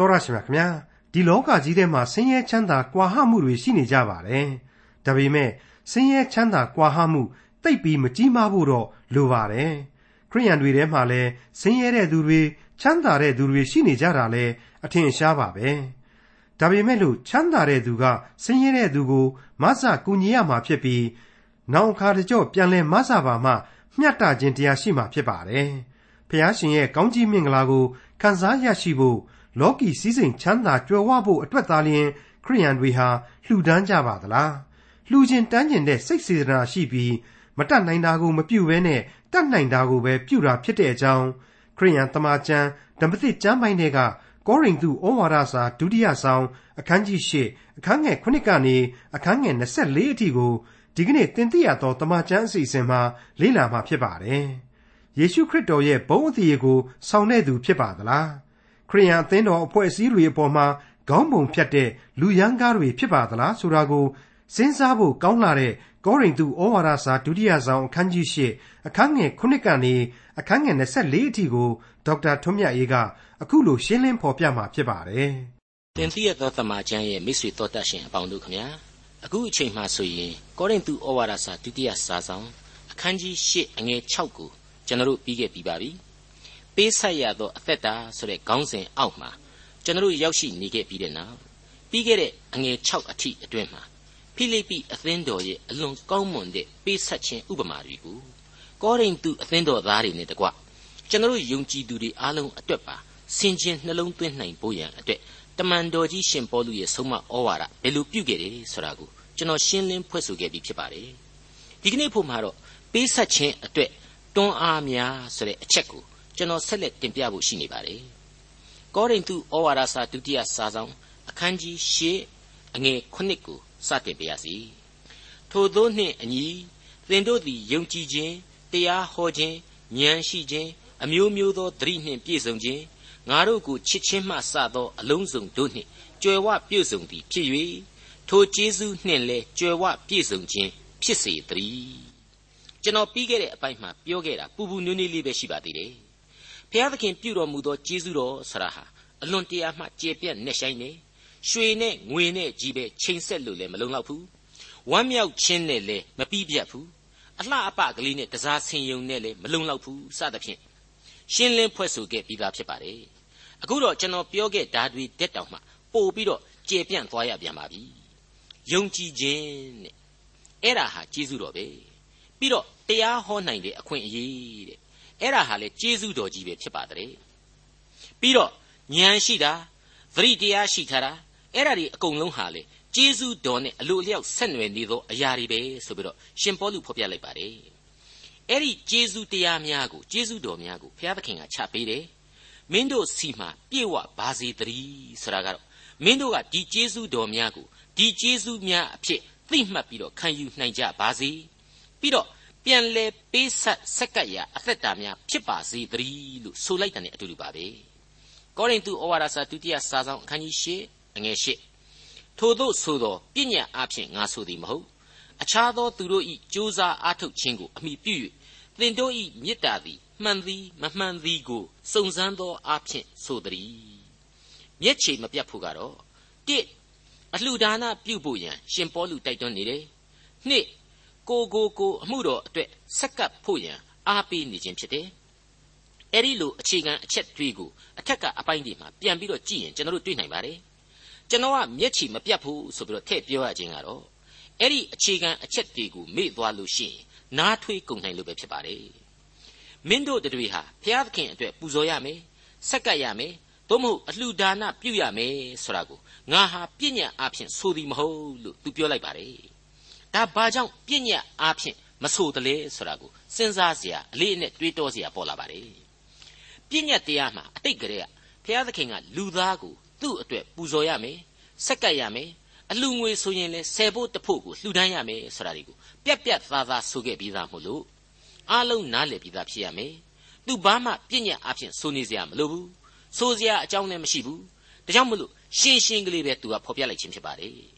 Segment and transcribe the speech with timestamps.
[0.00, 0.66] တော်ရရှိမြခင်ဗျာ
[1.12, 4.48] ဒီလောကကြီးထဲမှာဆင်းရဲချမ်းသာကွာဟမှုတွေရှိနေကြပါတယ်
[5.04, 5.50] ဒါပေမဲ့
[5.90, 7.22] ဆင်းရဲချမ်းသာကွာဟမှု
[7.62, 9.72] တိတ်ပြီးမကြီးမားဖို့တော့လိုပါတယ်
[10.30, 12.40] ခရိယန်တွေထဲမှာလည်းဆင်းရဲတဲ့သူတွေ
[12.80, 14.44] ချမ်းသာတဲ့သူတွေရှိနေကြတာလဲ
[14.84, 15.68] အထင်ရှားပါပဲ
[16.58, 18.04] ဒါပေမဲ့လို့ချမ်းသာတဲ့သူက
[18.44, 19.26] ဆင်းရဲတဲ့သူကို
[19.62, 21.04] မဆကူညီရမှာဖြစ်ပြီး
[21.72, 23.52] နောက်အခါတကြော့ပြန်လဲမဆပါမှ
[23.98, 25.70] မျှတခြင်းတရားရှိမှာဖြစ်ပါတယ်
[26.28, 27.84] ဖျားရှင်ရဲ့ကောင်းကြီးမင်္ဂလာကို
[28.20, 29.18] ခံစားရရှိဖို့
[29.58, 32.08] လောကီစည်းစိမ်ချမ်းသာကြွယ်ဝဖို့အတွက်သာလျှင်
[32.44, 33.08] ခရိယန်တွေဟာ
[33.46, 34.54] လှူဒန်းကြပါသလား
[35.10, 37.14] လှူခြင်းတန်းကျင်တဲ့စိတ်စေတနာရှိပြီး
[37.58, 39.00] မတတ်နိုင်တာကိုမပြုဘဲနဲ့
[39.32, 41.26] တတ်နိုင်တာကိုပဲပြုတာဖြစ်တဲ့အကြောင်း
[41.78, 42.68] ခရိယန်တမန်ကျမ်း
[43.00, 43.98] ဓမ္မသစ်ကျမ်းပိုင်းတွေက
[44.46, 46.44] ကောရိန္သုဩဝါဒစာဒုတိယဆောင်
[46.80, 47.32] အခန်းကြီး၈
[47.78, 48.76] အခန်းငယ်9ကနေ
[49.16, 50.52] အခန်းငယ်24အထိကို
[50.96, 53.00] ဒီကနေ့သင်သိရသောတမန်ကျမ်းအစီအစဉ်မှာ
[53.40, 54.46] လေ့လာမှာဖြစ်ပါတယ်။
[55.18, 56.78] ယေရှုခရစ်တော်ရဲ့ဘုန်းအသရေကို
[57.08, 58.28] ဆောင်တဲ့သူဖြစ်ပါသလား။
[58.90, 60.66] ခရိယန်အသင်းတော်အဖွဲ့အစည်းတွေအပေါ်မှာ
[61.08, 61.88] ခေါင်းပုံဖြတ်တဲ့
[62.20, 64.06] လူရန်ကားတွေဖြစ်ပါသလားဆိုတာကို
[64.54, 65.72] စဉ်းစားဖို့ကောင်းလာတဲ့
[66.06, 68.36] ကောရိန္သုဩဝါဒစာဒုတိယဆောင်အခန်းကြီး၈
[68.88, 69.94] အခန်းငယ်9ကနေ
[70.38, 71.68] အခန်းငယ်24အထိကို
[72.06, 72.94] ဒေါက်တာထွန်းမြတ်အေးက
[73.42, 75.30] အခုလိုရှင်းလင်းဖော်ပြมาဖြစ်ပါတယ်။
[75.96, 78.66] သင်သိရသောသမာကျမ်းရဲ့မိတ်ဆွေတော်တတ်ရှင်အပေါင်းတို့ခမညာ
[79.24, 82.46] အခုအချိန်မှဆိုရင်ကောရိန္သုဩဝါဒစာဒုတိယစာဆောင်
[82.92, 84.50] အခန်းကြီး၈အငယ်6ကို
[84.86, 85.90] ကျွန်တော်တို့ပြီးခဲ့ပြီးပါပြီ။
[86.82, 89.30] ပေးဆက်ရသောအသက်တာဆိုတဲ့ခေါင်းစဉ်အောက်မှာ
[89.84, 91.36] ကျွန်တော်တို့ရောက်ရှိနေခဲ့ပြီးတဲ့နောက်
[91.90, 93.82] ပြီးခဲ့တဲ့အငယ်6အထိအတွင်းမှာ
[94.34, 98.18] ဖိလိပ္ပိအသင်းတော်ရဲ့အလွန်ကောင်းမွန်တဲ့ပေးဆက်ခြင်းဥပမာတွေကို
[98.82, 100.46] ကောရိန္သုအသင်းတော်သားတွေနဲ့တကွ
[101.10, 102.96] ကျွန်တော်ယုံကြည်သူတွေအားလုံးအတွက်ပါ
[103.36, 105.20] ဆင်ခြင်နှလုံးသွင်းနိုင်ဖို့ရန်အတွက်
[105.58, 111.08] တမန်တော်ကြီးရှင်ပေါလုရဲ့ဆုံးမဩဝါဒဘယ်လိုပြုခဲ့တယ်ဆိုတာကိုကျွန်တော်ရှင်းလင်းဖွဲ့ဆိုခဲ့ပြီးဖြစ်ပါတယ်
[111.82, 112.56] ဒီကနေ့ဖို့မှာတော့
[112.92, 113.90] ပေးဆက်ခြင်းအတွက်
[114.36, 116.02] တွန်းအားများဆိုတဲ့အချက်ကို
[116.40, 118.00] ကျွန်တော်ဆက်လက်တင်ပြဖို့ရှိနေပါတယ်
[118.94, 120.90] ကောရိန္သုဩဝါဒစာဒုတိယစာဆောင်
[121.28, 121.96] အခန်းကြီး၈
[122.76, 124.56] အငယ်9ကိုစတင်ပါရစေ
[125.50, 126.46] ထို့သောနှင့်အညီ
[127.08, 128.34] သင်တို့သည်ယုံကြည်ခြင်း
[128.72, 129.56] တရားဟောခြင်း
[129.98, 130.70] ဉာဏ်ရှိခြင်း
[131.04, 132.82] အမျိုးမျိုးသောသတိနှင့်ပြည့်စုံခြင်း
[133.30, 135.88] ငါတို့ကိုချစ်ချင်းမှစသောအလုံးစုံတို့နှင့်
[136.22, 137.46] ကြွယ်ဝပြည့်စုံသည်ဖြစ်၍
[138.28, 140.70] ထိုကျေးဇူးနှင့်လည်းကြွယ်ဝပြည့်စုံခြင်း
[141.02, 142.00] ဖြစ်စေတည်း
[142.82, 145.92] ကျွန်တော်ပြီးခဲ့တဲ့အပိုင်းမှာပြောခဲ့တာပူပူနွေးနွေးလေးပဲရှိပါသေးတယ်
[146.70, 148.84] ဘုရားသခင်ပြုတော်မူသောကျေးဇူးတော်ဆရာဟာ
[149.22, 150.90] အလွန်တရာမှကျေပြတ်နေဆိုင်နေ
[151.48, 154.24] ရွှေနဲ့ငွေနဲ့ကြီးပဲချိန်ဆက်လို့လည်းမလုံလောက်ဘူး
[154.90, 156.86] ဝမ်းမြောက်ခြင်းနဲ့လည်းမပြီးပြတ်ဘူး
[157.40, 160.60] အလှအပကလေးနဲ့တစားဆင်ယုံနဲ့လည်းမလုံလောက်ဘူးစသဖြင့်
[161.34, 163.00] ရှင်းလင်းဖွဲ့ဆိုခဲ့ပြီးသားဖြစ်ပါတယ်
[163.62, 165.58] အခုတော့ကျွန်တော်ပြောခဲ့ဓာတ်တွေတက်တောင်မှ
[165.92, 167.82] ပို့ပြီးတော့ကျေပြန့်သွားရပြန်ပါပြီ
[168.72, 169.46] ယုံကြည်ခြင်း
[169.84, 169.94] တဲ့
[170.62, 171.66] အဲ့ဒါဟာကျေးဇူးတော်ပဲ
[172.38, 174.78] ပြီးတော့တရားဟောနိုင်တဲ့အခွင့်အရေးတဲ့
[175.20, 177.12] အဲ့ဒါဟာလေကျေးဇူးတော်ကြီးပဲဖြစ်ပါတယ်
[178.20, 178.50] ပြီးတော့
[178.96, 179.52] ဉာဏ်ရှိတာ
[180.14, 181.12] သတိတရားရှိထားတာ
[181.54, 182.62] အဲ့ဒါတွေအကုန်လုံးဟာလေ
[182.96, 187.54] ကျေးဇူးတော်နဲ့အလိုအလျောက်ဆက်နွယ်နေသောအရာတွေပဲဆိုပြီးတော့ရှင်ပေါလုဖော်ပြလိုက်ပါတယ်
[188.48, 192.04] အဲ့ဒီကျေးဇူးတရားများကိုကျေးဇူးတော်များကိုဘုရားသခင်ကချပေးတယ်
[192.72, 195.64] မင်းတို့စီမှာပြေဝပါစေတည်းဆိုတာကတော့
[196.04, 197.66] မင်းတို့ကဒီကျေးဇူးတော်များကို
[197.96, 199.20] ဒီကျေးဇူးများအဖြစ်
[199.50, 201.30] သိမှတ်ပြီးတော့ခံယူနိုင်ကြပါစေ
[202.00, 202.26] ပြီးတော့
[202.64, 207.66] ပြန်လဲပေးဆက်ဆက်ကပ်ရာအသက်တာများဖြစ်ပါစေတည်းလို့ဆိုလိုက်တဲ့အတူတူပါပဲ
[208.56, 210.80] ကောရိန္သုဩဝါဒစာဒုတိယစာဆောင်အခန်းကြီး
[211.14, 211.46] ၈အငယ်၈
[212.38, 214.84] ထို့သောဆိုသောပညာအဖြစ်ငါဆိုသည်မဟုတ်
[215.42, 218.16] အခြားသောသူတို့၏ကြိုးစားအားထုတ်ခြင်းကိုအမိပြု၍
[218.78, 223.72] သင်တို့၏မေတ္တာသည်မှန်သည်မမှန်သည်ကိုစုံစမ်းသောအားဖြင့်ဆိုသည်
[224.82, 225.96] မျက်ခြေမပြတ်ဖို့ကတော့
[226.48, 226.64] တစ်
[227.34, 229.82] အလှဒါနပြုဖို့ရန်ရှင်ပေါလုတိုက်တွန်းနေတယ်
[230.48, 230.66] နှစ်
[231.30, 232.68] ကိုကိုကိုအမှုတော်အတွက်
[232.98, 235.06] ဆက်ကပ်ဖို့ရန်အားပေးနေခြင်းဖြစ်တယ်
[236.12, 240.58] အဲ့ဒီလိုအခြေခံအချက်တွေကိုအထက်ကအပိုင်းတွေမှာပြန်ပြီးတော့ကြည့်ရင်ကျွန်တော်တို့တွေ့နိုင်ပါတယ်
[241.30, 244.02] ကျွန်တော်ကမျက်ခြေမပြတ်ဘူးဆိုပြီးတော့ထည့်ပြောရခြင်းကတော့
[244.60, 247.00] အဲ့ဒီအခြေခံအချက်တွေကိုမေ့သွားလို့ရှိရင်
[247.38, 248.84] နားထွေးကုန်နိုင်လို့ပဲဖြစ်ပါတယ်
[249.88, 252.18] မင်းတို့တွေဟာဘုရားသခင်အတွက်ပူဇော်ရမယ်
[252.68, 253.32] ဆက်ကပ်ရမယ်
[253.68, 255.34] သို့မဟုတ်အလှူဒါနပြုရမယ်
[255.64, 255.98] ဆိုတာကို
[256.32, 259.59] ငါဟာပြည့်ညတ်အဖြစ်ဆိုသည်မဟုတ်လို့သူပြောလိုက်ပါတယ်
[260.13, 265.63] ဒါဘာကြောင့်ပြည့်ညတ်အဖြစ်မဆိုတလဲဆိုတာကိုစဉ်းစားเสียအလေးအနက်တွေးတောเสียပေါ်လာပါတယ်
[266.69, 268.05] ပြည့်ညတ်တရားမှာအတိတ်ကလေးက
[268.45, 271.17] ဘုရားသခင်ကလူသားကိုသူ့အတွက်ပူဇော်ရမယ်
[271.65, 272.29] ဆက်ကပ်ရမယ်
[272.71, 275.75] အလှငွေဆိုရင်လဲဆယ်ဖို့တဖို့ကိုလှူဒန်းရမယ်ဆိုတာတွေကို
[276.05, 277.83] ပြက်ပြက်သားသားဆိုခဲ့ပြီးသားမို့လို့
[278.51, 279.93] အားလုံးနားလည်ပြီးသားဖြစ်ရမယ်
[280.47, 282.67] သူဘာမှပြည့်ညတ်အဖြစ်ဆိုနေเสียမလိုဘူး
[283.17, 284.41] ဆိုစရာအကြောင်းလည်းမရှိဘူး
[284.85, 287.68] ဒါကြောင့်မလို့ရှင်းရှင်းကလေးပဲသူကဖော်ပြလိုက်ခြင်းဖြစ်ပါတယ်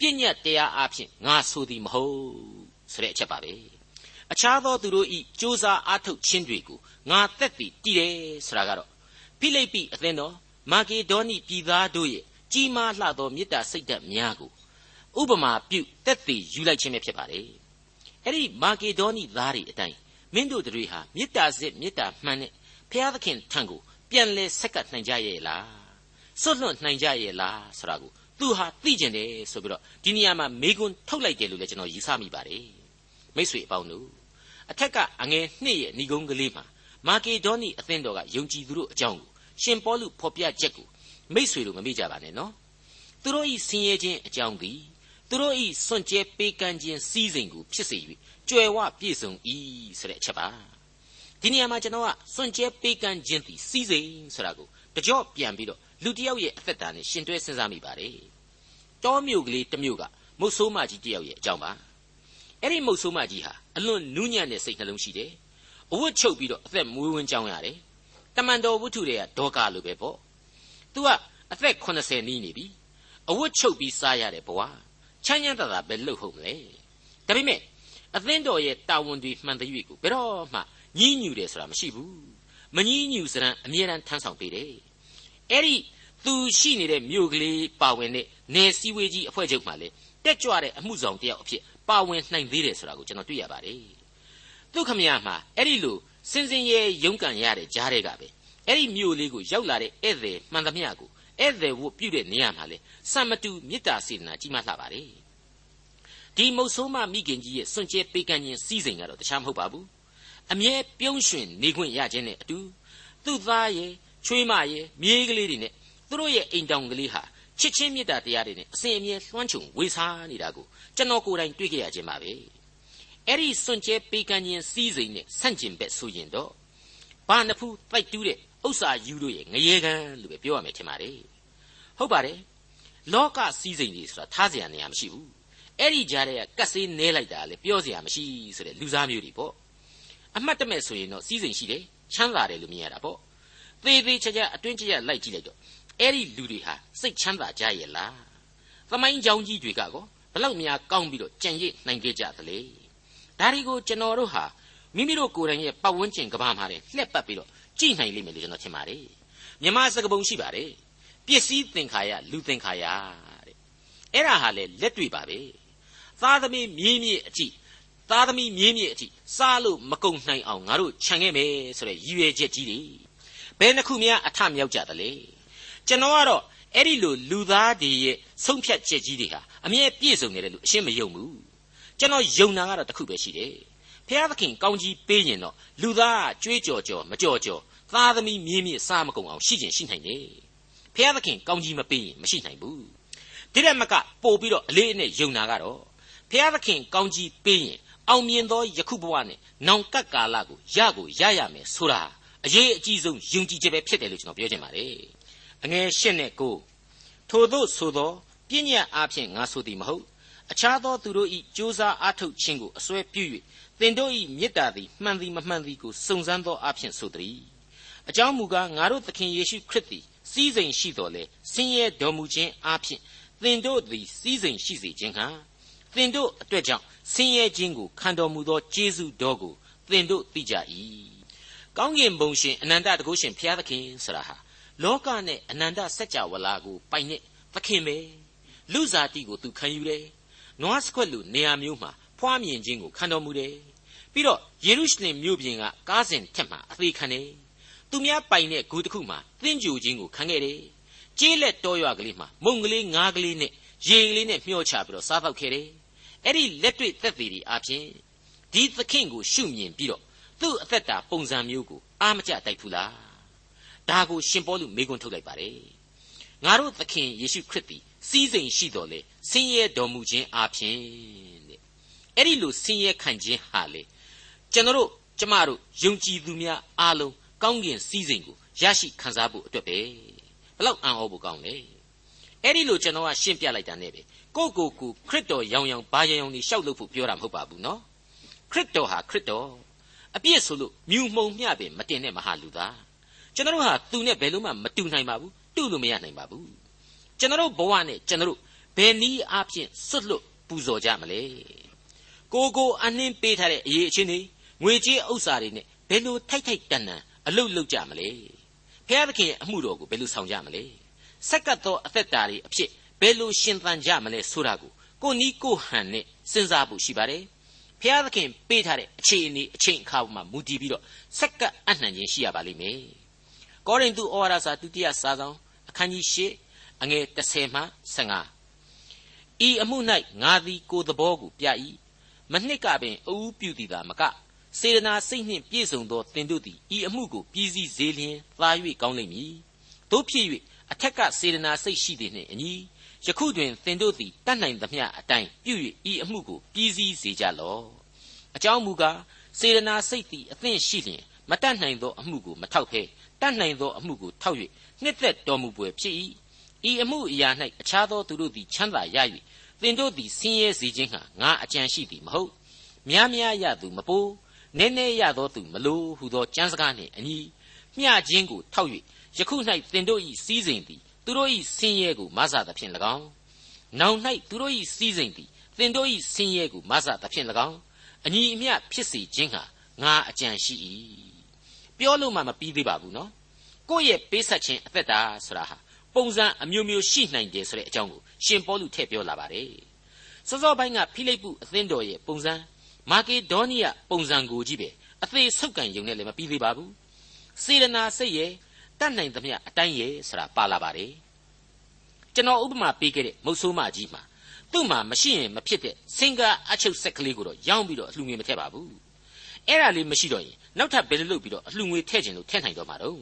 [0.00, 2.16] ပြည့်ညတ်တရားအဖြစ်ငါဆိုသည်မဟုတ်
[2.92, 3.52] ဆိုတဲ့အချက်ပါပဲ
[4.32, 6.78] အခြားသောသူတို့ဤစ조사အားထုတ်ခြင်းတွေကို
[7.10, 8.14] ငါသက်တည်တည်တယ်
[8.46, 8.88] ဆိုတာကတော့
[9.40, 10.34] ဖိလိပ္ပိအသင်းတော်
[10.72, 14.50] မာကေဒေါနိပြည်သားတို့ရဲ့ကြီးမားလှသောမေတ္တာစိတ်ဓာတ်များကို
[15.20, 17.46] ဥပမာပြုတက်တည်ယူလိုက်ခြင်းပဲဖြစ်ပါတယ်
[18.24, 19.96] အဲ့ဒီမာကေဒေါနိသားတွေအတိုင်း
[20.34, 22.52] မင်းတို့တွေဟာမေတ္တာစစ်မေတ္တာမှန်နဲ့
[22.90, 23.80] ဘုရားသခင်ထံကို
[24.10, 25.68] ပြန်လဲဆက်ကပ်နိုင်ကြရဲ့လား
[26.42, 32.64] စွန့်လွတ်နိုင်ကြရဲ့လားဆိုတာကို သူဟာသိကျင်တယ်ဆိုပြီးတော့ဒီနေရာမှာမေကွန်းထုတ်လိုက်တယ်လို့လည်းကျွန်တော်ယူဆမိပါတယ်
[33.36, 34.06] မိတ်ဆွေအပေါင်းတို့
[34.70, 36.64] အထက်ကအငယ်နှစ်ရဲ့ဏီကုန်းကလေးမှာ
[37.08, 39.30] မာကေဒေါနိအသင်းတော်ကယုံကြည်သူတို့အကြောင်းကို
[39.62, 40.86] ရှင်ပေါလုဖော်ပြချက်ကို
[41.34, 42.52] မိတ်ဆွေတို့မမေ့ကြပါနဲ့နော်
[43.22, 44.78] သူတို့ဤဆင်းရဲခြင်းအကြောင်းသည်
[45.28, 47.98] သူတို့ဤစွန့်ကြဲပေးကမ်းခြင်းစည်းစိမ်ကိုဖြစ်စေ၍
[48.48, 49.30] ကြွယ်ဝပြည့်စုံ၏
[49.98, 50.46] ဆိုတဲ့အချက်ပါ
[51.40, 54.66] ဒီနေရာမှာကျွန်တော်ကစွန့်ကြဲပေးကမ်းခြင်းသည်စည်းစိမ်ဆိုတာကို
[54.96, 58.14] တကြော့ပြန်ပြီးတော့ လူတစ်ယောက်ရဲ့အသက်တာနဲ့ရှင်တွဲစဉ်းစားမိပါတယ်
[59.04, 60.02] တောမြို့ကလေးတစ်မြို့က
[60.40, 61.70] မုတ်ဆိုးမကြီးတစ်ယောက်ရဲ့အကြောင်းပါ
[62.62, 65.30] အဲ့ဒီမုတ်ဆိုးမကြီးဟာအလွန်နူးညံ့တဲ့စိတ်နှလုံးရှိတယ်
[65.92, 67.76] အဝတ်ချုပ်ပြီးတော့အသက်မွေးဝမ်းကြောင်းရတယ်
[68.36, 70.16] တမန်တော်ဝတ္ထုတွေကဒေါကာလိုပဲပေါ့
[70.94, 71.08] သူက
[71.52, 72.66] အသက်80နီးနေပြီ
[73.30, 74.60] အဝတ်ချုပ်ပြီးစားရတဲ့ဘဝ
[75.26, 76.54] ချမ်းချမ်းသာသာပဲလှုပ်ဟုတ်မလဲ
[77.26, 77.60] ဒါပေမဲ့
[78.16, 80.60] အသင်းတော်ရဲ့တာဝန်တွေမှန်တဲ့၍ကိုဘယ်တော့မှ
[80.98, 82.14] ညှိညူတယ်ဆိုတာမရှိဘူး
[82.76, 84.72] မညှိညူစရန်အမြဲတမ်းထမ်းဆောင်ပေးတယ်
[85.50, 85.76] အဲ့ဒီ
[86.24, 89.92] သူရှိနေတဲ့မြို့ကလေးပါဝင်တဲ့နယ်စည်းဝေးကြီးအဖွဲ့ချုပ်မှလည်း
[90.24, 93.78] တက်ကြွတဲ့အမှုဆောင်တယောက်အဖြစ်ပါဝင်နိုင်သေးတယ်ဆိုတာကိုကျွန်တော်တွေ့ရပါတယ်
[94.72, 95.96] သူခမရမှာအဲ့ဒီလို
[96.30, 98.26] စင်စင်ရဲရုန်းကန်ရတဲ့ကြားတွေကပဲ
[98.66, 101.08] အဲ့ဒီမြို့လေးကိုရောက်လာတဲ့ဧည့်သည်မှန်သမျှကို
[101.40, 102.76] ဧည့်သည်ဝတ်ပြုတဲ့နေရာမှာလေ
[103.12, 105.08] စံမတူမေတ္တာစေတနာကြီးမားလှပါတယ်
[106.36, 109.86] ဒီမုတ်ဆိုးမမိခင်ကြီးရဲ့စွန့်ကြဲပေးကမ်းခြင်းစီးစိမ်ကတော့တခြားမဟုတ်ပါဘူး
[110.52, 112.58] အမြဲပြုံးရွှင်နေခွင့်ရခြင်းနဲ့အတူ
[113.24, 113.92] သူ့သားရဲ့
[114.25, 115.71] ချွေးမရဲ့မြေးကလေးတွေနဲ့
[116.09, 117.21] သူတို့ရဲ့အိမ်တောင်ကလေးဟာ
[117.59, 120.65] ချစ်ချင်းမေတ္တာတရားတွေနဲ့အစဉ်အမြဲလွှမ်းခြုံဝေစားနေတာကို
[120.95, 122.31] ကျွန်တော်ကိုယ်တိုင်တွေ့ခဲ့ရခြင်းပါပဲ
[123.27, 126.51] အဲ့ဒီစွန့်ကြဲပေးကမ်းခြင်းစီးစိမ်နဲ့ဆန့်ကျင်ဘက်ဆိုရင်တော့
[127.29, 128.37] ဘာနဖူးတိုက်တူးတဲ့
[128.67, 131.17] ဥစ္စာယူတို့ရဲ့ငရေကန်လို့ပဲပြောရမယ်ထင်ပါတယ်
[131.97, 132.37] ဟုတ်ပါတယ်
[133.13, 135.29] လောကစည်းစိမ်တွေဆိုတာထားเสียနေရမရှိဘူး
[135.79, 138.23] အဲ့ဒီကြားထဲကကတ်ဆေးနဲလိုက်တာလေပြောเสียမရှိ
[138.55, 139.53] ဆိုတဲ့လူစားမျိုးတွေပေါ့
[140.37, 141.83] အမှတ်တမဲ့ဆိုရင်တော့စည်းစိမ်ရှိတယ်
[142.13, 143.17] ချမ်းသာတယ်လို့မြင်ရတာပေါ့
[143.84, 145.56] သေးသေးချာချာအတွင်းကျကျလိုက်ကြည့်လိုက်တော့
[146.00, 148.14] အဲ့ဒီလူတွေဟာစိတ်ချမ်းသာကြရဲ့လား
[148.90, 152.58] သမိုင်းကြောင်းကြီးတွေကကောဘလောက်များကောင်းပြီးတော့ကြံ့ရည်နိုင်ခဲ့ကြသလဲ
[153.38, 154.44] ဒါတွေကိုကျွန်တော်တို့ဟာ
[154.96, 157.48] မိမိတို့ကိုယ်တိုင်ရဲ့ပတ်ဝန်းကျင်ကဘာမှာတဲ့လှက်ပတ်ပြီးတော့
[157.78, 159.04] ကြည့်နိုင်လိမ့်မယ်လို့ကျွန်တော်ထင်ပါတယ်
[159.62, 160.70] မြမစကပုံရှိပါတယ်
[161.26, 162.84] ပစ္စည်းသင်္ခါရလူသင်္ခါရ
[163.46, 163.56] တဲ့
[164.14, 165.38] အဲ့ဒါဟာလေလက်တွေ့ပါပဲ
[166.20, 167.52] သားသမီးမြင်းမြစ်အကြည့်
[168.10, 172.78] သားသမီးမြင်းမြစ်အကြည့်စားလို့မကုန်နိုင်အောင်ငါတို့ခြံခဲ့မယ်ဆိုတဲ့ရည်ရွယ်ချက်ကြီးတွေ
[173.60, 175.10] ဘယ်နှခုများအထမြောက်ကြသလဲ
[175.88, 176.42] ကျွန်တော်ကတော့
[176.74, 181.38] အဲ့ဒီလိုလူသားတွေရဲ့ဆုံးဖြတ်ချက်ကြီးတွေဟာအမြဲပြည့်စုံနေတယ်လို့အရှင်းမယုံဘူး
[181.98, 183.54] ကျွန်တော်ယုံတာကတော့တစ်ခုပဲရှိတယ်
[184.08, 187.60] ဖျားသခင်ကောင်းကြီးပေးရင်တော့လူသားကြွေးကြော်ကြော်မကြော်ကြော်
[187.92, 190.26] သားသမီးမြင်းမြင့်စားမကုန်အောင်ရှိကျင်ရှိနိုင်တယ်
[190.94, 192.82] ဖျားသခင်ကောင်းကြီးမပေးရင်မရှိနိုင်ဘူး
[193.52, 195.80] ဒီတဲ့မကပို့ပြီးတော့အလေးအနက်ယုံတာကတော့
[196.30, 197.78] ဖျားသခင်ကောင်းကြီးပေးရင်
[198.08, 202.02] အောင်မြင်သောယခုဘဝနဲ့နောင်ကပ်ကာလကိုရကိုရရမယ်ဆိုတာ
[202.46, 204.94] အရေးအကြီးဆုံးယုံကြည်ချက်ပဲဖြစ်တယ်လို့ကျွန်တော်ပြောချင်ပါတယ်
[205.64, 206.56] အငယ်ရှစ်နဲ့ကို
[207.30, 208.10] ထို့သောဆိုသော
[208.48, 210.04] ပြည့်ညတ်အားဖြင့်ငါဆိုသည်မဟုတ်
[210.50, 213.24] အခြားသောသူတို့၏ကြိုးစားအားထုတ်ခြင်းကိုအစွဲပြု၍
[213.80, 217.40] သင်တို့၏မေတ္တာသည်မှန်သည်မမှန်သည်ကိုစုံစမ်းသောအားဖြင့်ဆိုသည်
[218.08, 221.22] အကြောင်းမူကားငါတို့သခင်ယေရှုခရစ်သည်စီးစိမ်ရှိတော်လေ
[221.52, 223.00] ဆင်းရဲတော်မူခြင်းအားဖြင့်
[223.42, 225.26] သင်တို့သည်စီးစိမ်ရှိစေခြင်းဟာ
[225.94, 229.54] သင်တို့အတွက်ကြောင့်ဆင်းရဲခြင်းကိုခံတော်မူသောကျေးဇူးတော်ကို
[229.90, 230.54] သင်တို့သိကြ၏
[231.78, 234.36] ကောင်းကင်ဘုံရှင်အနန္တတကုရှင်ဘုရားသခင်ဆရာဟာ
[234.82, 237.20] လောကနဲ့အနန္တစัจ java လာကိုပိုင်တဲ့
[237.54, 237.96] သခင်ပဲ
[238.72, 240.04] လူစားတိကိုသူခံယူတယ်
[240.62, 243.54] နွားစခွက်လူနေရာမျိုးမှာဖွားမြင်ခြင်းကိုခံတော်မူတယ်
[244.12, 247.28] ပြီးတော့ယေရုရှလင်မြို့ပြင်ကကားစဉ်ထက်မှအသေးခံတယ်
[247.90, 250.60] သူများပိုင်တဲ့ဂူတစ်ခုမှာသင်ကြိုခြင်းကိုခံခဲ့တယ်
[251.18, 253.52] ကျေးလက်တော်ရွာကလေးမှာမုံကလေးငါးကလေးနဲ့
[253.88, 255.66] ရေကလေးနဲ့မျှောချပြီးတော့စားတော့ခဲ့တယ်
[256.24, 257.84] အဲ့ဒီလက်တွေ့သက်သေတွေအပြင်
[258.52, 260.02] ဒီသခင်ကိုရှုမြင်ပြီးတော့
[260.40, 262.92] သူ့အသက်တာပုံစံမျိုးကိုအာမကျတိုက်ဘူးလား
[263.88, 265.56] ဒါကိုရှင်ပေါလုမေးခွန်းထုတ်လိုက်ပါတယ်
[266.44, 270.78] ငါတို့သခင်ယေရှုခရစ်သည်စီးစိမ်ရှိတော်လေဆင်းရဲတော်မူခြင်းအပြင်
[271.48, 271.60] တဲ့
[272.16, 273.82] အဲ့ဒီလိုဆင်းရဲခံခြင်းဟာလေ
[274.52, 279.78] ကျွန်တော်တို့ကျမတို့ယုံကြည်သူများအားလုံးကောင်းကင်စည်းစိမ်ကိုရရှိခံစားဖို့အတွက်ပဲ
[280.56, 281.54] ဘလောက်အံ့ဩဖို့ကောင်းလဲ
[282.42, 284.00] အဲ့ဒီလိုကျွန်တော်ကရှင်းပြလိုက်တာနဲ့ပဲ
[284.36, 287.80] ကိုကိုကိုခရစ်တော်ရောင်ရောင်ဘာရောင်နေရှောက်လို့ဖို့ပြောတာမဟုတ်ပါဘူးနော်
[288.50, 289.46] ခရစ်တော်ဟာခရစ်တော်
[290.16, 292.76] အပြည့်ဆိုလို့မြူမှုံမျှပင်မတင်တဲ့မဟာလူသား
[293.34, 296.48] ကျွန်တော်ဟာသူနဲ့ဘယ်လို့မှမတူနိုင်ပါဘူးတူလို့မရနိုင်ပါဘူး
[297.18, 298.38] ကျွန်တော်ဘဝနဲ့ကျွန်တော်
[298.76, 301.20] ဘယ်နည်းအားဖြင့်စွတ်လွတ်ပူဇော်ကြမလဲ
[302.32, 304.20] ကိုကိုအနှင်းပေးထားတဲ့အရေးအချင်းတွေ
[304.62, 308.08] ငွေကြေးဥစ္စာတွေနဲ့ဘယ်လိုထိုက်ထိုက်တန်တန်အလုတ်လုတ်ကြမလဲ
[308.86, 310.62] ဖဖျားသခင်ရဲ့အမှုတော်ကိုဘယ်လိုဆောင်ကြမလဲ
[311.28, 317.22] ဆက်ကပ်သောအသက်တာတွေအဖြစ်ဘယ်လိုရှင်သန်ကြမလဲဆိုတာကိုကိုနီးကိုဟန်နဲ့စဉ်းစားဖို့ရှိပါတယ်
[317.82, 320.82] ဖျားသခင်ပေးထားတဲ့အခြေအနေအချိန်အခါမှာမူတည်ပြီးတော့
[321.18, 322.80] ဆက်ကပ်အနှံခြင်းရှိရပါလိမ့်မယ်
[323.66, 325.36] ကောရိန္သုဩဝါဒစာဒုတိယစာဆောင်
[325.68, 327.62] အခန်းကြီး၈အငယ်30မှ
[327.94, 329.78] 15ဤအမှု၌
[330.22, 331.46] ငါသည်ကိုယ်သဘောကိုပြ၏
[332.32, 334.02] မနှစ်ကပင်အူးပြုသည်သာမက
[334.58, 338.50] စေရနာစိတ်နှင့်ပြည့်စုံသောသင်တို့သည်ဤအမှုကိုပြည်စည်းစေလျင်သာ၍
[338.82, 339.32] ကောင်းလိမ့်မည်
[339.90, 340.26] တို့ဖြစ်၍
[340.72, 342.52] အထက်ကစေရနာစိတ်ရှိသည်နှင့်အညီ
[343.06, 345.54] ယခုတွင်သင်တို့သည်တတ်နိုင်သမျှအတိုင်းပြု၍
[345.90, 347.64] ဤအမှုကိုပြည်စည်းစေကြလော့
[348.36, 348.98] အကြောင်းမူကား
[349.38, 352.82] စေရနာစိတ်သည်အသင့်ရှိလျင်မတတ်နိုင်သောအမှုကိုမထောက်ဖဲ
[353.20, 354.38] တတ်နိုင်သောအမှုကိုထောက်၍
[354.82, 355.94] နှစ်သက်တော်မူပွေဖြစ်၏
[356.70, 357.28] ဤအမှုအရာ၌
[357.60, 358.98] အခြားသောသူတို့သည်ချမ်းသာရ၍
[359.60, 362.30] သင်တို့သည်ဆင်းရဲစေခြင်းဟာငါအကြံရှိသည်မဟုတ်
[362.88, 364.10] များများရသူမပိုး
[364.58, 367.18] နည်းနည်းရသောသူမလိုဟုသောကြံစကားနှင့်အညီ
[367.78, 368.70] မျှခြင်းကိုထောက်၍
[369.16, 369.36] ယခု၌
[369.72, 373.06] သင်တို့၏စီးစိမ်သည် သူတို့၏ဆင်းရဲကိုမဆသဖြင့်၎င်း
[373.80, 373.96] နောင်၌
[374.28, 375.28] သူတို့၏စီးစိမ်သည်
[375.58, 377.58] သင်တို့၏ဆင်းရဲကိုမဆသဖြင့်၎င်း
[378.06, 379.42] အညီအမျှဖြစ်စေခြင်းဟာ
[379.82, 380.54] ငါအကြံရှိ၏
[381.78, 383.10] ပြောလို့မှမပြီးသေးပါဘူးနော်
[383.70, 385.56] ကိုယ့်ရဲ့ပေးဆက်ခြင်းအသက်တာဆိုတာဟာ
[385.94, 389.50] ပုံစံအမျိုးမျိုးရှိနိုင်တယ်ဆိုတဲ့အကြောင်းကိုရှင်ပေါလုထည့်ပြောလာပါတယ်
[390.28, 392.34] စောစောပိုင်းကဖိလိပ္ပုအသင်းတော်ရဲ့ပုံစံ
[392.90, 394.68] မာကေဒေါနိယပုံစံကိုကြည့်ပဲ
[395.02, 396.70] အသေးဆုပ်ကန်ယုံနဲ့လည်းမပြီးသေးပါဘူး
[397.42, 398.32] စေရနာစိတ်ရဲ့
[398.80, 400.92] တတ်နိုင်သမျှအတိုင်းရဲ့ဆိုတာပါလာပါတယ်
[402.14, 404.02] ကျွန်တော်ဥပမာပေးခဲ့တဲ့မုတ်ဆိုးမကြီးမှာ
[404.52, 408.72] သူ့မှာမရှိရင်မဖြစ်တဲ့စင်ကာအချုပ်ဆက်ကလေးကိုတော့ရောင်းပြီးတော့အလှငွေမထည့်ပါဘူး
[409.48, 412.98] အဲ့ဒါလေးမရှိတော့ရင်နောက်ထပ်ဘယ်လိုလုပ်ပြီးတော့အလှငွေထည့်ခြင်းလို့ထည့်နိုင်တော့မှာတော့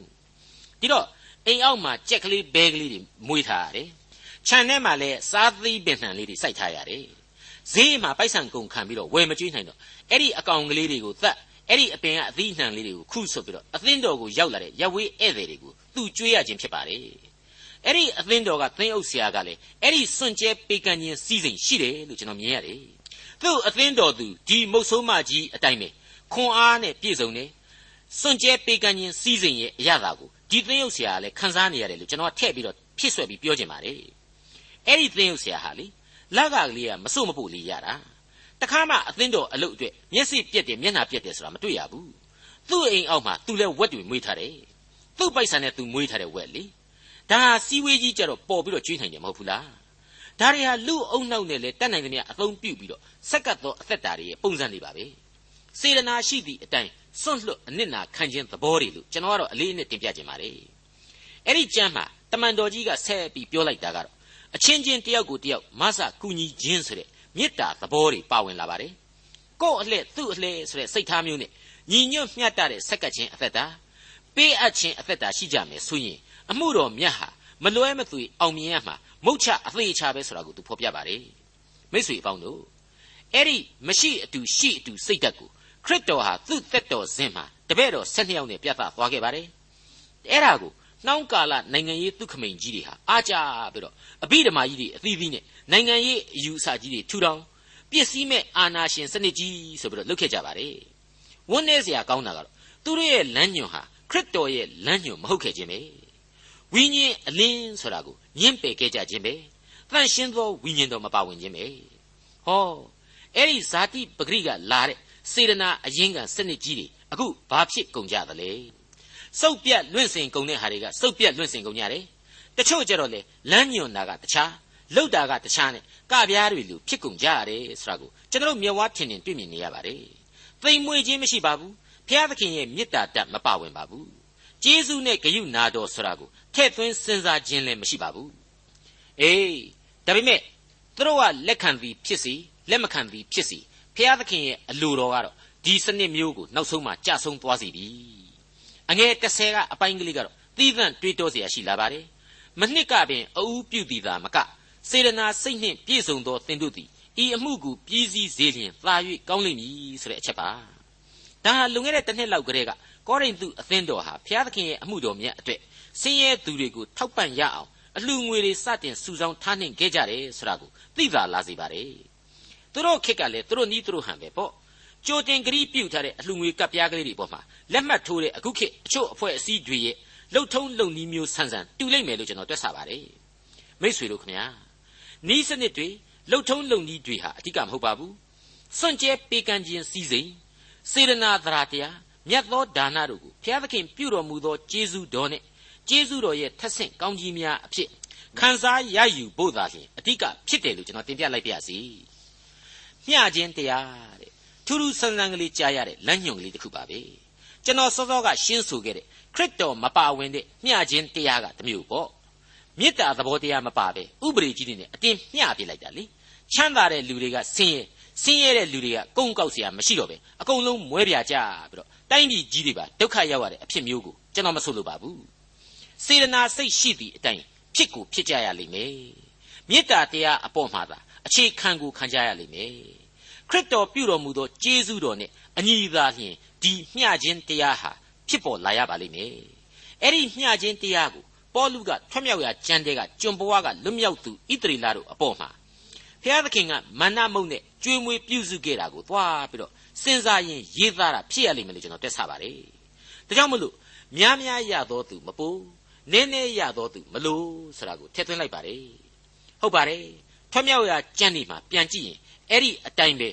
[0.81, 1.05] ဒီတော့
[1.47, 3.87] အိမ်အောက်မှာကြက်ကလေးဘဲကလေးတွေမွေးထားရတယ်
[4.47, 7.05] ခြံထဲမှာလည်းစားသီးပင်နှံလေးတွေစိုက်ထားရတယ်
[7.73, 9.77] ဈေးမှာပိုက်ဆံကုန်ခံပြီးတော့ဝယ်မကျွေးနိုင်တော့
[10.09, 11.37] အဲ့ဒီအကောင်ကလေးတွေကိုသတ်
[11.69, 16.99] အဲ့ဒီအပင်ကအသီးနှံလေးတွေကိုခုဆွပြီးတော့အသင်းတော်ကိုရောက်လာတဲ့ရပ်ဝေးဧည့်သည်တွေကိုသူကျွေးရခြင်းဖြစ်ပါတယ်
[17.85, 22.79] အဲ့ဒီအသင်းတော်ကသင်းအုပ်ဆရာကလည်းအဲ့ဒီစွန့်ကြဲပေးကမ်းခြင်းစီစဉ်ရှိတယ်လို့ကျွန်တော်မြင်ရတယ်
[23.41, 25.89] သူ့အသင်းတော်သူဒီမုတ်ဆိုးမကြီးအတိုင်းပဲ
[26.33, 27.49] ခွန်အားနဲ့ပြည့်စုံတယ်
[28.19, 33.95] စွန့်ကြဲပေးကမ်းခြင်းစီစဉ်ရဲ့အရသာကိုဒီသင်းအုပ်ဆရာကလည်းခန်းစားနေရတယ်လို့ကျွန်တော်ထည့်ပြီးတော့ဖြစ်ဆွဲပြီးပြောချင်ပါတယ်
[34.87, 35.85] အဲ့ဒီသင်းအုပ်ဆရာဟာလေ
[36.35, 37.93] လက်ကလေးကမစွမဖို့လေးရတာ
[38.61, 42.11] တခါမှအသင်းတော်အလုပ်အတွက်မျက်စိပြက်တယ်မျက်နှာပြက်တယ်ဆိုတာမတွေ့ရဘူး
[42.69, 44.55] သူ့အိမ်အောက်မှာသူလည်းဝက်တွေမွေးထားတယ်
[45.17, 46.63] သူ့ပိုက်ဆံနဲ့သူမွေးထားတဲ့ဝက်လေ
[47.29, 49.65] ဒါဟာစီဝေးကြီးကြတော့ပေါ်ပြီးတော့ကျွေးနိုင်တယ်မဟုတ်ဘူးလား
[50.39, 55.05] ဒါတွေဟာလူအုံနောက်နဲ့လေတက်နိုင်သမျှအသုံးပြုပြီးတော့စက်ကတ်သောအသက်တာတွေရဲ့ပုံစံတွေပါပဲ
[55.79, 56.89] စေရနာရှိသည့်အတိုင်း
[57.21, 60.53] စွန့်လွတ်အနစ်နာခံခြင်းသဘောတွေလို့ကျွန်တော်ကတော့အလေးနဲ့တင်ပြခြင်းပါတယ်
[61.45, 64.15] အဲ့ဒီကျမ်းမှာတမန်တော်ကြီးကဆက်ပြီးပြောလိုက်တာကတော့
[64.55, 67.07] အချင်းချင်းတယောက်ကိုတယောက်မဆကူညီခြင်းဆိုတဲ့
[67.37, 68.91] မေတ္တာသဘောတွေပါဝင်လာပါတယ်
[69.61, 71.51] ကို့အလှဲ့သူ့အလှဲ့ဆိုတဲ့စိတ်ထားမျိုးနဲ့
[71.91, 73.65] ညီညွတ်မျှတတဲ့ဆက်ကပ်ခြင်းအသက်တာ
[74.35, 76.17] ပေးအပ်ခြင်းအသက်တာရှိကြမယ်ဆိုရင်
[76.51, 77.27] အမှုတော်မြတ်ဟာ
[77.63, 78.95] မလွဲမသွေအောင်မြင်ရမှာ
[79.25, 81.23] မုတ်ချအသေးချပဲဆိုတာကိုသူဖော်ပြပါတယ်
[81.91, 82.61] မိတ်ဆွေအပေါင်းတို့
[83.33, 83.57] အဲ့ဒီ
[83.87, 85.49] မရှိအတူရှိအတူစိတ်ဓာတ်ကို
[85.85, 89.47] ခရစ်တော်ဟာသူ့သက်တော်စဉ်မှာတပည့်တော်၁၂ယောက်နဲ့ပြသသွားခဲ့ပါတယ်
[90.31, 90.71] အဲ့ဒါကို
[91.05, 93.33] နှောင်းကာလနိုင်ငံရေးသူခမိန်ကြီးတွေဟာအားကြ
[93.73, 97.41] ပြီးတော့အဘိဓမ္မာကြီးတွေအသီးသီးနဲ့နိုင်ငံရေးအယူအဆကြီးတွေထူထောင်
[97.91, 100.75] ပစ္စည်းမဲ့အာနာရှင်စနစ်ကြီးဆိုပြီးတော့လုပ်ခဲ့ကြပါတယ်
[101.51, 102.53] ဝန်းနေစရာကောင်းတာကတော့
[102.83, 105.79] သူတို့ရဲ့လမ်းညွန်ဟာခရစ်တော်ရဲ့လမ်းညွန်မဟုတ်ခဲ့ခြင်းပဲ
[106.73, 109.33] ဝိညာဉ်အလင်းဆိုတာကိုညှင့်ပယ်ခဲ့ကြခြင်းပဲ
[109.91, 111.65] တန်ရှင်းသောဝိညာဉ်တော်မပါဝင်ခြင်းပဲ
[112.45, 112.69] ဟော
[113.35, 114.97] အဲ့ဒီဇာတိပဂရိကလာတဲ့
[115.31, 118.51] စေရနာအရင်ကစနစ်ကြီးတွေအခုဘာဖြစ်ကုန်ကြသလဲ
[119.41, 122.03] စုပ်ပြတ်လွင့်စင်ကုန်တဲ့ဟာတွေကစုပ်ပြတ်လွင့်စင်ကုန်ကြတယ်
[122.57, 123.21] တချို့ကြတော့လေ
[123.51, 124.51] လမ်းညွန်တာကတခြား
[124.95, 130.01] လှုပ်တာကတခြားနဲ့ကပြားတွေလိုဖြစ်ကုန်ကြရတယ်ဆိုတာကိုကျွန်တော်မျက်ဝါးထင်ထင်တွေ့မြင်နေရပါတယ်
[130.61, 131.73] သိမ်မွေခြင်းမရှိပါဘူး
[132.07, 134.09] ဖျားသခင်ရဲ့မေတ္တာတတ်မပါဝင်ပါဘူး
[134.63, 138.29] ကျေးဇူးနဲ့ဂရုနာတော်ဆိုတာကိုထည့်သွင်းစဉ်းစားခြင်းလည်းမရှိပါဘူး
[139.21, 139.59] အေး
[140.05, 140.39] ဒါပေမဲ့
[140.95, 142.33] သူတို့ကလက်ခံသည်ဖြစ်စီ
[142.69, 143.59] လက်မခံသည်ဖြစ်စီ
[143.95, 147.87] ဖျားသခင်ရဲ့အလိုတော်ကတော့ဒီစနစ်မျိုးကိုနောက်ဆုံးမှကြဆုံးသွားစီပြီ
[148.90, 152.04] အငယ်30ကအပိုင်းကလေးကတော့သီးသန့်တွေးတောเสียရှိလာပါတယ်
[152.60, 154.36] မနှစ်ကပင်အူးပြုသည်သာမက
[154.90, 156.88] စေရနာစိတ်နှင့်ပြည့်စုံသောသင်တို့သည်
[157.22, 158.94] ဤအမှုကိုပြည်စည်းစေလျင်သာ၍
[159.28, 160.48] ကောင်းလိမ့်မည်ဆိုတဲ့အချက်ပါ
[161.44, 162.70] ဒါဟာလွန်ခဲ့တဲ့တစ်နှစ်လောက်ကတည်းက
[163.08, 165.60] ကောရိန္သုအသင်းတော်ဟာဘုရားသခင်ရဲ့အမှုတော်မြတ်အတွက်
[166.00, 171.90] ဆင်းရဲသူတွေကိုထောက်ပံ့ရအောင်အလှငွေတွေစတင်စုဆောင်းထားနှင်ခဲ့ကြတယ်ဆိုတာကိုသိသာလာစေပါတယ်
[172.72, 174.52] သူတို့ခေတ်ကလည်းသူတို့နီးသူတို့ဟန်ပဲပေါ့
[175.07, 177.41] ကြိုတင်ဂရိပြုထားတဲ့အလှငွေကပ်ပြားကလေးတွေပေါ်မှာ
[177.73, 179.95] လက်မှတ်ထိုးတဲ့အခုခေတ်အချို့အဖွဲ့အစည်းတွေရဲ့
[180.33, 183.05] လှုပ်ထုံးလုံနည်းမျိုးဆန်းဆန်းတူလိမ့်မယ်လို့ကျွန်တော်တွက်ဆပါတယ်
[183.81, 184.45] မိတ်ဆွေတို့ခင်ဗျာ
[185.27, 185.87] နီးစနစ်တွေ
[186.31, 188.13] လှုပ်ထုံးလုံနည်းတွေဟာအဓိကမဟုတ်ပါဘူး
[188.77, 190.29] စွန့်ကြဲပေးကမ်းခြင်းစည်းစိမ်
[190.91, 191.95] စေရနာသရာတရား
[192.29, 195.43] မြတ်သောဒါနတို့ကိုဘုရားသခင်ပြုတော်မူသောကျေးဇူးတော်နဲ့
[195.89, 197.89] ကျေးဇူးတော်ရဲ့ထက်ဆင့်ကောင်းကြီးများအဖြစ်
[198.39, 201.77] ခံစားရယူဖို့သာလျှင်အဓိကဖြစ်တယ်လို့ကျွန်တော်တင်ပြလိုက်ပါရစေ
[203.07, 203.87] မျှခြင်းတရား
[204.18, 204.18] တဲ့
[204.68, 206.98] ထူးထူးဆန်းဆန်းကလေးကြားရတဲ့လမ်းညွှန်ကလေးတစ်ခုပါပဲ
[207.64, 212.08] ကျွန်တော်စောစောကရှင်းဆိုခဲ့တဲ့ခရစ်တော်မပါဝင်တဲ့မျှခြင်းတရားကတစ်မျိုးပေါ့
[212.78, 216.04] မေတ္တာသဘောတရားမပါပဲဥပဒေကြီးတွေနဲ့အတင်းမျှပြလိုက်တာလေ
[216.54, 217.82] ချမ်းသာတဲ့လူတွေကဆင်းရဲ
[218.22, 221.34] ဆင်းရဲတဲ့လူတွေကကုန်းကောက်เสียမရှိတော့ပဲအကုန်လုံးမွဲပြကြ
[221.70, 225.22] ပြီးတော့တိုင်းပြည်ကြီးတွေပါဒုက္ခရောက်ရတဲ့အဖြစ်မျိုးကိုကျွန်တော်မဆိုလိုပါဘူး
[226.04, 227.42] စေတနာစိတ်ရှိသည့်အတိုင်း
[227.74, 228.94] ဖြစ်ကိုဖြစ်ကြရလိမ့်မယ်
[229.68, 232.97] မေတ္တာတရားအပေါ်မှာသာအခြေခံကိုခံကြရလိမ့်မယ်
[233.49, 237.91] ခရစ်တော်ပြုတော်မူသောကျေးဇူးတော်နဲ့အညီသာလျှင်ဒီမျှခြင်းတရားဟာ
[238.27, 239.31] ဖြစ်ပေါ်လာရပါလိမ့်မယ်
[240.01, 241.23] အဲ့ဒီမျှခြင်းတရားကို
[241.55, 245.49] ပေါလုကထွတ်မြောက်ရာကျမ်းတဲကကျွန်ဘဝကလွတ်မြောက်သူဣတရီလာတို့အပေါ်မှာ
[246.23, 252.57] ဘုရားသခင်ကမန္နမုတ်နဲ့ကျွေးမွေးပြုစုခဲ့တာကိုသွားပြီးတော့စဉ်းစားရင်ရေးသားတာဖြစ်ရလိမ့်မယ်လို့ကျွန်တော်တွက်ဆပါတယ်
[253.27, 253.73] ဒါကြောင့်မလို့
[254.17, 255.49] များများရသောသူမပူ
[256.11, 258.83] နည်းနည်းရသောသူမလို့ဆိုတာကိုထည့်သွင်းလိုက်ပါတယ်
[259.61, 260.03] ဟုတ်ပါတယ်
[260.51, 262.17] ထွတ်မြောက်ရာကျမ်းဒီမှာပြန်ကြည့်ရင်
[262.50, 263.28] အဲ့ဒီအတိုင်းပဲ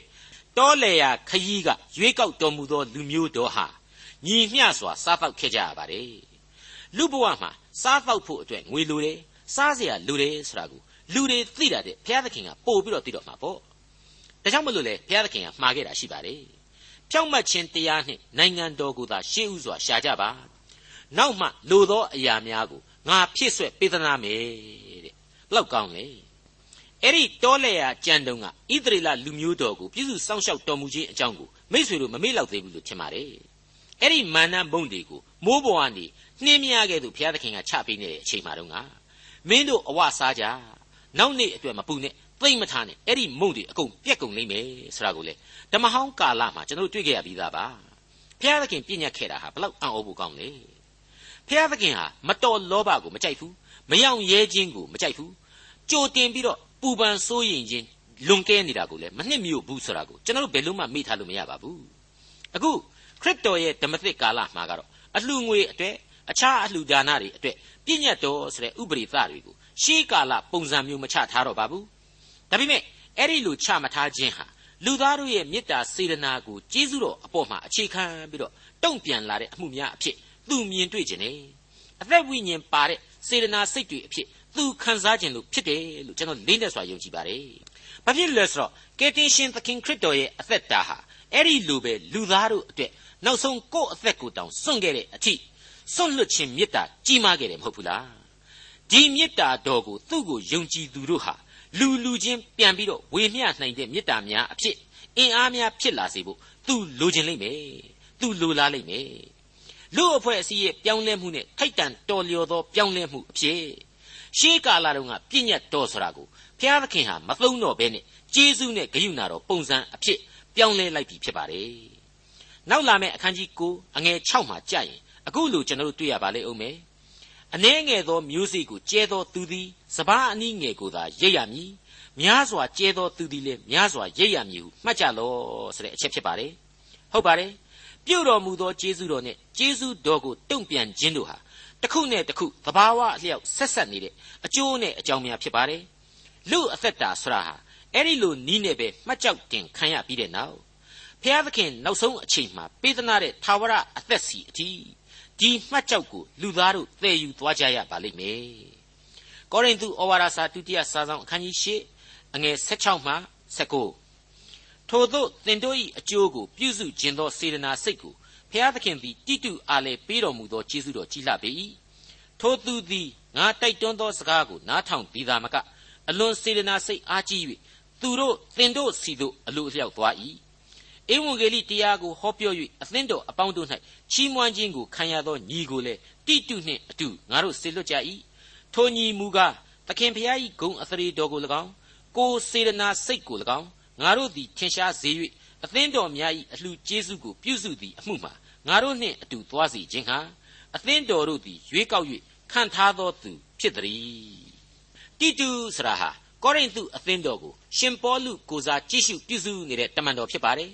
[0.57, 3.65] တောလေယာခยีကရွေးကောက်တော်မူသောလူမျိုးတော်ဟာ
[4.25, 6.05] ညီမျှစွာစားတော့ခဲ့ကြရပါတယ်
[6.97, 9.17] လူဘဝမှာစားတော့ဖို့အတွက်ငွေလိုတယ်
[9.55, 10.81] စားเสียလိုတယ်ဆိုတာကို
[11.13, 16.41] လူတွေသိတာတဲ့ဘုရားသခင်ကပို့ပြီးတော့သိတော့မှာပေါ့ဒါကြောင့်မလို့လေဘုရားသခင်ကမှားခဲ့တာရှိပါတယ်
[17.11, 20.29] ဖြောင့်မတ်ခြင်းတရားနှင့်နိုင်ငံတော်ကိုသာရှေးဥစွာရှာကြပါ
[21.17, 24.39] နောက်မှလိုသောအရာများကိုငါဖြည့်ဆွက်ပေးသနာမယ်
[25.05, 25.13] တဲ့
[25.49, 26.05] ဘလောက်ကောင်းလဲ
[27.06, 33.26] အဲ့ဒီတောလေယာကြံတုံကဣသရေလလူမျိုးတော်ကိုပြည့်စုံစောင့်ရှောက်တော်မူခြင်းအကြောင်းကိုမိษွေတို့မမေ့လောက်သေးဘူးလို့ထင်ပါတယ်
[34.00, 36.04] အဲ့ဒီမာနမုံတွေကိုမိုးပေါ်ကနေ
[36.44, 38.74] နှင်းမြခဲ့သူဘုရားသခင်ကချပေးနေတဲ့အချိန်မှတော့က
[39.48, 40.44] မင်းတို့အဝစားကြ
[41.18, 45.34] နောက်နေ့အတွက်မပူနဲ့သိမ့်မထားနဲ့အဲ့ဒီမုံတွေအကုန်ပြက်ကုန်လိမ့်မယ်ဆိုတာကိုလေ
[45.72, 47.64] ဓမ္မဟောင်းကာလမှာကျွန်တော်တို့တွေ့ကြရပြီးသားပါ
[48.40, 50.48] ဘုရားသခင်ပြည့်ညတ်ခဲ့တာဟာဘလောက်အံ့ဩဖို့ကောင်းလဲ
[51.48, 53.52] ဖျားသခင်ဟာမတော်လောဘကိုမကြိုက်ဘူး
[53.90, 55.32] မယောင်ရဲခြင်းကိုမကြိုက်ဘူး
[55.90, 57.86] ကြိုတင်ပြီးတော့ ပူပန်စိုးရင်ခြင်း
[58.28, 61.82] လွန်ကဲနေတာကိုလည်းမနှစ်မြို့ဘူးဆိုတာကိုကျွန်တော်တို့ဘယ်လို့မှမေ့ထားလို့မရပါဘူး
[62.54, 62.70] အခု
[63.22, 65.94] ခရစ်တော်ရဲ့ဓမ္မသစ်ကာလမှာကတော့အလှငွေအတွက်
[66.30, 71.84] အခြားအလှဒါနတွေအတွက်ပြည့်ညတ်တော်ဆိုတဲ့ဥပရိသတွေကိုရှေးကာလပုံစံမျိုးမချထားတော့ပါဘူး
[72.50, 72.82] ဒါပေမဲ့
[73.18, 74.46] အဲ့ဒီလိုချမထားခြင်းဟာ
[74.84, 80.16] လူသားတို့ရဲ့မေတ္တာစေတနာကိုကျေးဇူးတော်အပေါ်မှာအခြေခံပြီးတော့တုံ့ပြန်လာတဲ့အမှုများအဖြစ်
[80.48, 81.36] သူမြင်တွေ့ခြင်းနဲ့
[82.02, 84.26] အသက်ဝိညာဉ်ပါတဲ့စေတနာစိတ်တွေအဖြစ်
[84.58, 87.44] သူခံစားခြင်းလို့ဖြစ်တယ်လို့ကျွန်တော်လေးနဲ့စွာယုံကြည်ပါတယ်။
[88.04, 90.96] ဘာဖြစ်လဲဆိုတော့ကယ်တင်ရှင်သခင်ခရစ်တော်ရဲ့အသက်တာဟာ
[91.32, 92.90] အဲ့ဒီလိုပဲလူသားတို့အတွက်
[93.24, 95.34] နောက်ဆုံးကိုယ့်အသက်ကိုတောင်စွန့်ခဲ့တဲ့အထိ
[95.94, 98.06] စွန့်လွတ်ခြင်းမေတ္တာကြီးမားခဲ့တယ်မဟုတ်ဘူးလား။
[98.90, 101.34] ဒီမေတ္တာတော်ကိုသူ့ကိုယုံကြည်သူတို့ဟာ
[101.78, 104.76] လူလူချင်းပြန်ပြီးတော့ဝေမျှနိုင်တဲ့မေတ္တာများအဖြစ်
[105.16, 107.60] အင်အားများဖြစ်လာစေဖို့သူလိုချင်လိမ့်မယ်။
[108.20, 109.10] သူလိုလားလိမ့်မယ်။
[109.96, 113.60] လူအဖွဲ့အစည်းရဲ့ပြောင်းလဲမှုနဲ့ထိုက်တန်တော်လျော်သောပြောင်းလဲမှုအဖြစ်
[114.38, 116.26] ရှေးကာလတုန်းကပြည့်ညတ်တော်ဆိုတာကို
[116.58, 120.18] ဘုရားသခင်ဟာမသုံးတော့ဘဲနဲ့ကျေးဇူးနဲ့ဂရုဏာတော်ပုံစံအဖြစ်
[120.54, 121.70] ပြောင်းလဲလိုက်ပြီဖြစ်ပါတယ်။
[122.70, 126.76] နောက်လာမယ့်အခန်းကြီး9အငယ်6မှာကြာရင်အခုလိုကျွန်တော်တို့တွေ့ရပါလိမ့်ဦးမယ်။
[127.54, 131.70] အနှဲငယ်သောမျိုးစေ့ကိုကျဲသောသူသည်စပားအနည်းငယ်ကိုသာရိပ်ရမည်။
[132.20, 135.36] များစွာကျဲသောသူသည်လည်းများစွာရိပ်ရမည်ဟုမှတ်ကြလော့
[135.76, 136.50] ဆိုတဲ့အချက်ဖြစ်ပါတယ်။
[137.12, 137.50] ဟုတ်ပါတယ်။
[138.06, 141.36] ပြုတော်မူသောကျေးဇူးတော်နဲ့ကျေးဇူးတော်ကိုတုံ့ပြန်ခြင်းတို့ဟာ
[141.82, 144.12] တစ်ခုနဲ့တစ်ခုသဘာဝအလျောက်ဆက်ဆက်နေတဲ့
[144.46, 145.82] အကျိုးနဲ့အကြောင်းများဖြစ်ပါတယ်
[146.50, 147.54] လူအသက်တာဆရာဟာ
[147.94, 150.56] အဲ့ဒီလိုနီးနေပဲမှတ်ကြောက်တင်ခံရပြီးတဲ့နောက်
[151.22, 154.68] ဖျားသခင်နောက်ဆုံးအချိန်မှာပေးသနာတဲ့သာဝရအသက်စီအထိ
[155.40, 158.46] ဒီမှတ်ကြောက်ကိုလူသားတို့သယ်ယူသွားကြရပါလိမ့်မယ်
[159.52, 161.80] ကောရိန္သုဩဝါဒစာဒုတိယစာဆောင်အခန်းကြီး
[162.32, 163.14] ၈အငယ်16မှ
[163.96, 168.14] 19ထို့သောသင်တို့၏အကျိုးကိုပြုစုခြင်းသောစေတနာစိတ်ကို
[168.56, 171.50] ဖျားသခင်သည်တိတုအားလည်းပေးတော်မူသောကျေးဇူးတော်ကြီးလှပေ၏
[172.40, 175.56] ထိုသူသည်ငါတိုက်တွန်းသောစကားကိုနားထောင်ပြီးသာမက
[176.08, 177.42] အလွန်စေတနာစိတ်အားကြီး၍
[178.00, 180.14] သူတို့သင်တို့စီတို့အလိုအလျောက်သွား၏
[181.14, 183.68] ဧဝံဂေလိတရားကိုဟောပြော၍အသင်းတော်အပေါင်းတို့၌
[184.12, 187.94] ချီးမွမ်းခြင်းကိုခံရသောညီကိုလည်းတိတုနှင့်အတူငါတို့ဆေလွတ်ကြ၏
[188.74, 189.54] ထိုညီမူကား
[189.88, 191.70] သခင်ဖျား၏ဂုံအသရေတော်ကို၎င်း
[192.16, 193.68] ကိုစေတနာစိတ်ကို၎င်း
[194.02, 195.10] ငါတို့သည်ထင်ရှားစေ၍
[195.64, 198.32] အသင်းတော်များ၏အလှကျေးဇူးကိုပြုစုသည့်အမှုမှာ
[198.68, 200.18] ငါတို့နှင့်အတူသွားစီခြင်းဟာ
[200.76, 202.06] အသင်းတော်တို့သည်ရွေးကောက်၍
[202.52, 204.46] ခံထားသောသူဖြစ်သည်
[205.18, 206.10] တိတုဆရာဟာ
[206.42, 210.70] ကောရိန္သုအသင်းတော်ကိုရှင်ပေါလုကိုစားကြည့်ရှုပြုစုနေတဲ့တမန်တော်ဖြစ်ပါတယ်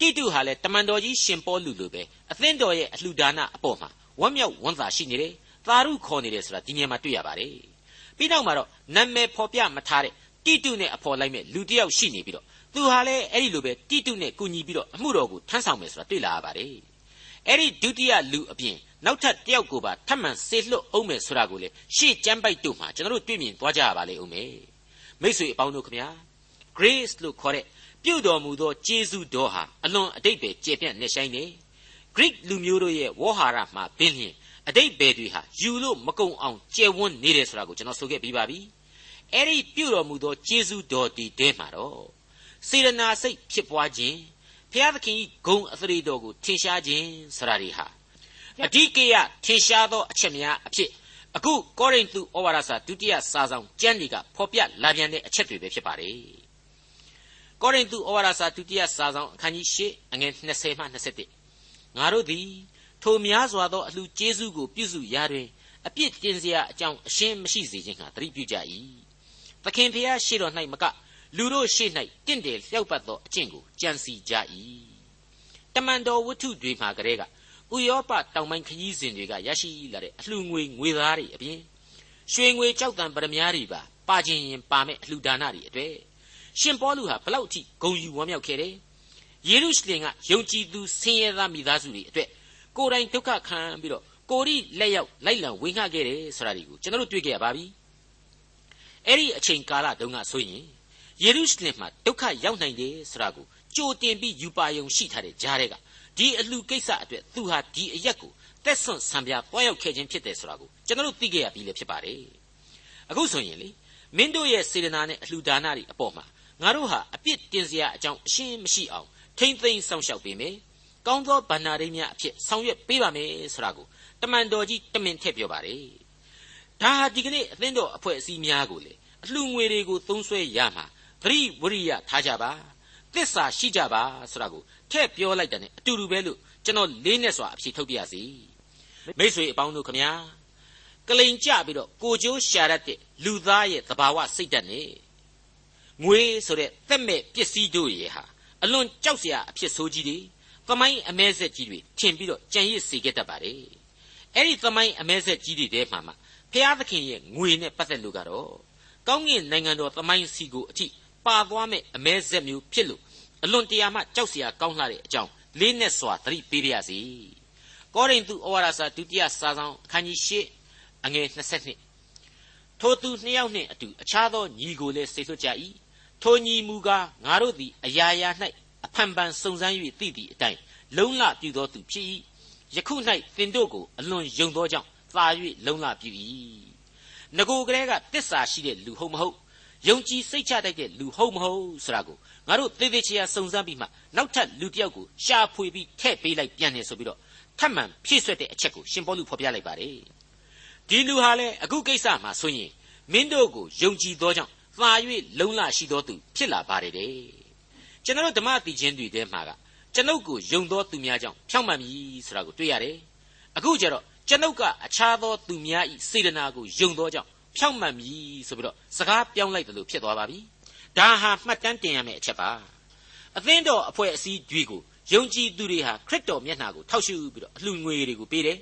[0.00, 2.02] တိတုဟာလည်းတမန်တော်ကြီးရှင်ပေါလုလိုပဲ
[2.32, 3.88] အသင်းတော်ရဲ့အလှဒါနအပေါ်မှာ
[4.20, 5.32] ဝမ်းမြောက်ဝမ်းသာရှိနေတယ်
[5.66, 7.54] သာရုခေါ်နေတယ်ဆိုတာဒီနေရာမှာတွေ့ရပါတယ်
[8.16, 10.12] ပြီးနောက်မှာတော့နာမည်ဖော်ပြမထားတဲ့
[10.44, 16.91] တိတုနဲ့အဖော်လိုက်မဲ့လူတစ်ယောက်ရှိနေပြီးတော့သူဟာလည်းအဲ့ဒီလိုပဲတိတုနဲ့ကူညီပြီးတော့အမှုတော်ကိုထမ်းဆောင်မယ်ဆိုတာတွေ့လာရပါတယ်
[17.48, 24.54] အဲ့ဒီဒုတိယလူအပြင်နောက်ထပ်တယောက်ကိုပါထပ်မံဆေလွတ်အောင်မယ်ဆိုတာကိုလေရှေ့ကျမ်းပိုက်တို့မှာကျွန်တော်တို့တွေ့မြင်သွားကြရပါလိမ့်ဦးမယ်
[25.22, 26.08] မိတ်ဆွေအပေါင်းတို့ခင်ဗျာ
[26.78, 27.64] grace လို့ခေါ်တဲ့
[28.04, 31.44] ပြုတော်မူသောကျေးဇူးတော်ဟာအလွန်အတိတ်ပဲကျေပြန့်နေဆိုင်နေ
[32.16, 34.34] Greek လူမျိုးတို့ရဲ့ဝေါ်ဟာရမှာပင်လျင်
[34.68, 38.58] အတိတ်ပဲတွေဟာယူလို့မကုံအောင်ကျယ်ဝန်းနေတယ်ဆိုတာကိုကျွန်တော်ဆိုခဲ့ပြီးပါပြီ
[39.34, 42.02] အဲ့ဒီပြုတော်မူသောကျေးဇူးတော်ဒီတဲမှာတော့
[42.68, 44.18] စေရနာစိတ်ဖြစ်ပွားခြင်း
[44.72, 47.86] ဖျားသခင်ဤဂုံအသရေတော်ကိုထင်ရှားခြင်းဆရာတွေဟာ
[48.66, 50.90] အဓိကရထင်ရှားသောအချက်များအဖြစ်
[51.36, 56.16] အခုကောရိန္သုဩဝါဒစာဒုတိယစာဆောင်ကျမ်းတွေကဖော်ပြလာပြန်တဲ့အချက်တွေပဲဖြစ်ပါတယ်
[57.62, 60.84] ကောရိန္သုဩဝါဒစာဒုတိယစာဆောင်အခန်းကြီး၈အငယ်20မှ
[61.34, 62.46] 21ငါတို့သည်
[63.02, 65.48] ထိုများစွာသောအလှကျေးဇူးကိုပြုစုရာတွင်
[65.86, 68.56] အပြစ်တင်စရာအကြောင်းအရှင်းမရှိစေခြင်းဟာသတိပြုကြ၏
[69.64, 70.84] သခင်ဖျားရှိတော်၌မက
[71.36, 71.90] လူတို့ရှေ့၌
[72.26, 74.34] တင့်တယ်လျှောက်ပတ်သောအကျင့်ကိုကြံစီကြ၏
[75.74, 77.22] တမန်တော်ဝတ္ထုတွေမှာကလေးက
[77.74, 81.58] ဥယောပတောင်ပိုင်းခကြီးစဉ်တွေကရရှိလာတဲ့အလှငွေငွေသားတွေအပြင်
[82.32, 85.92] ရွှေငွေကြောက်တံပရမ ्या တွေပါပါခြင်းရင်ပါမဲ့အလှဒါနတွေအတွေ့
[86.60, 88.74] ရှင်ပေါလုဟာဘလောက်ထိဂုံယူဝမ်းမြောက်ခဲ့တယ်
[89.48, 92.28] ယေရုရှလင်ကယုံကြည်သူဆင်းရဲသားမိသားစုတွေအတွေ့
[92.76, 97.64] ကိုယ်တိုင်ဒုက္ခခံပြီးတော့ကိုရိလက်ရောက်လိုက်လံဝေငှခဲ့တယ်ဆိုတာဒီကိုကျွန်တော်တို့တွေ့ကြရပါပြီ
[99.06, 100.64] အဲ့ဒီအချိန်ကာလတုန်းကဆိုရင်
[101.24, 105.74] ယေရုရှလင်မှာဒုက္ခရောက်နိုင်တယ်ဆိုတာကိုကြိုတင်ပြီးယူပါယုံရှိထားတဲ့ဂျားတွေက
[106.18, 108.32] ဒီအလှကိစ္စအတွက်သူဟာဒီအရက်ကို
[108.64, 112.22] တက်ဆွန့်ဆံပြတွားရောက်ခဲ့ခြင်းဖြစ်တယ်ဆိုတာကိုကျွန်တော်တို့သိခဲ့ရပြီးလည်းဖြစ်ပါတယ်
[113.10, 113.68] အခုဆိုရင်လေ
[114.16, 116.24] မင်းတို့ရဲ့စေတနာနဲ့အလှဒါနတွေအပေါ်မှာ
[116.62, 119.08] ငါတို့ဟာအပြစ်တင်စရာအကြောင်းအရှင်းမရှိအောင်
[119.38, 120.54] ထိမ့်သိမ်းစောင့်ရှောက်ပေးမယ်
[121.06, 123.86] ကောင်းသောဗန္နာရိများအဖြစ်ဆောင်ရွက်ပေးပါမယ်ဆိုတာကို
[124.22, 125.84] တမန်တော်ကြီးတမင်ထည့်ပြောပါတယ်
[126.82, 128.92] ဒါဟာဒီကနေ့အသင်းတော်အဖွဲ့အစည်းများကိုလေ
[129.24, 130.84] အလှငွေတွေကိုသုံးဆွဲရမှာ
[131.22, 132.50] သတိဝရိယထားကြပါ
[133.14, 138.22] သစ္စာရှိကြပါဆိုတာကိုထည့်ပြောလိုက်တယ်နဲ့အတူတူပဲလို့ကျွန်တော်လေးနဲ့စွာအဖြေထုတ်ပြရစီ
[139.18, 140.10] မိษွေအပေါင်းတို့ခမညာ
[141.08, 144.90] ကလိန်ကြပြီးတော့ကိုကျိုးရှာရတဲ့လူသားရဲ့သဘာဝစိတ်ဓာတ်နဲ့
[146.04, 148.24] ငွေဆိုတဲ့သက်မဲ့ပစ္စည်းတို့ရဲ့ဟာ
[148.62, 150.18] အလွန်ကြောက်စရာအဖြစ်ဆိုးကြီးတွေ
[150.68, 153.62] သမိုင်းအမဲဆက်ကြီးတွေထင်ပြီးတော့ကြံရစ်စေခဲ့တတ်ပါတယ်
[154.34, 156.12] အဲ့ဒီသမိုင်းအမဲဆက်ကြီးတွေထဲမှာမှ
[156.52, 158.50] ဖျားသခင်ရဲ့ငွေနဲ့ပတ်သက်လို့ကတော့
[159.08, 160.86] ကောင်းကင်နိုင်ငံတော်သမိုင်းစီကိုအထိ
[161.26, 163.00] ပါသွားမဲ့အမဲဆက်မျိုးဖြစ်လို့
[163.44, 165.30] အလွန်တရာမှကြောက်စရာကောင်းလှတဲ့အကြောင်း
[165.60, 166.98] လေးနဲ့စွာသတိပေးပါရစေ
[167.94, 171.26] ကောရိန္သုဩဝါဒစာဒုတိယစာဆောင်အခန်းကြီး၈အငယ်
[172.06, 175.48] 22ထိုသူနှစ်ယောက်နှင့်အတူအခြားသောညီကိုလည်းစိတ်ဆွကြ၏
[176.22, 178.30] ထိုညီမူကားငါတို့သည်အရာရာ၌
[178.86, 180.58] အဖန်ပန်စုံစမ်း၍သိသည့်အတိုင်း
[180.96, 182.06] လုံလပြုသောသူဖြစ်၏
[182.76, 182.94] ယခု၌
[183.36, 185.26] သင်တို့ကိုအလွန်ယုံသောကြောင့်သာ၍
[185.66, 186.10] လုံလပြု၏
[187.36, 189.36] ငကိုကလေးကတစ္ဆာရှိတဲ့လူဟုတ်မဟုတ်
[189.88, 192.16] ယုံကြည်စိတ်ချတတ်တဲ့လူဟုတ်မဟုတ်ဆိုတာကို
[192.48, 197.18] ငါတို့သေသေးချာစုံစမ်းပြီးမှနောက်ထပ်လူတစ်ယောက်ကိုရှာဖွေပြီးထည့်ပေးလိုက်ပြန်နေဆိုပြီးတော့
[197.58, 199.96] ထပ်မံဖြည့်ဆွက်တဲ့အချက်ကိုရှင်ပေါလုဖော်ပြလိုက်ပါတယ်
[200.88, 202.70] ဒီလူဟာလည်းအခုကိစ္စမှာဆိုရင်
[203.12, 204.90] မင်းတို့ကိုယုံကြည်သောကြောင့်သာ၍
[205.38, 207.12] လုံလရှိသောသူဖြစ်လာပါတယ်တဲ့
[208.04, 209.50] ကျွန်တော်ဓမ္မတိချင်းတွေထဲမှာက
[209.94, 212.96] ကျွန်ုပ်ကိုယုံသောသူများကြောင့်ဖြောင့်မတ်မည်ဆိုတာကိုတွေ့ရတယ်
[213.56, 220.38] အခုကျတော့ကျွန်ုပ်ကအခြားသောသူများဤစေတနာကိုယုံသောကြောင့် ဖြောင့်မတ်မည်ဆိုပြီးတော့စကားပြောင်းလိုက်တယ်လို့ဖြစ်သွားပါပြီ
[220.98, 222.50] ဒါဟာမှတ်တမ်းတင်ရမယ့်အချက်ပါ
[223.36, 224.80] အသင်းတော်အဖွဲ့အစည်းတွေကို
[225.12, 228.58] ယုံကြည်သူတွေဟာခရစ်တော်မျက်နှာကိုထောက်ရှုပြီးတော့အလှငွေတွေကိုပေးတယ်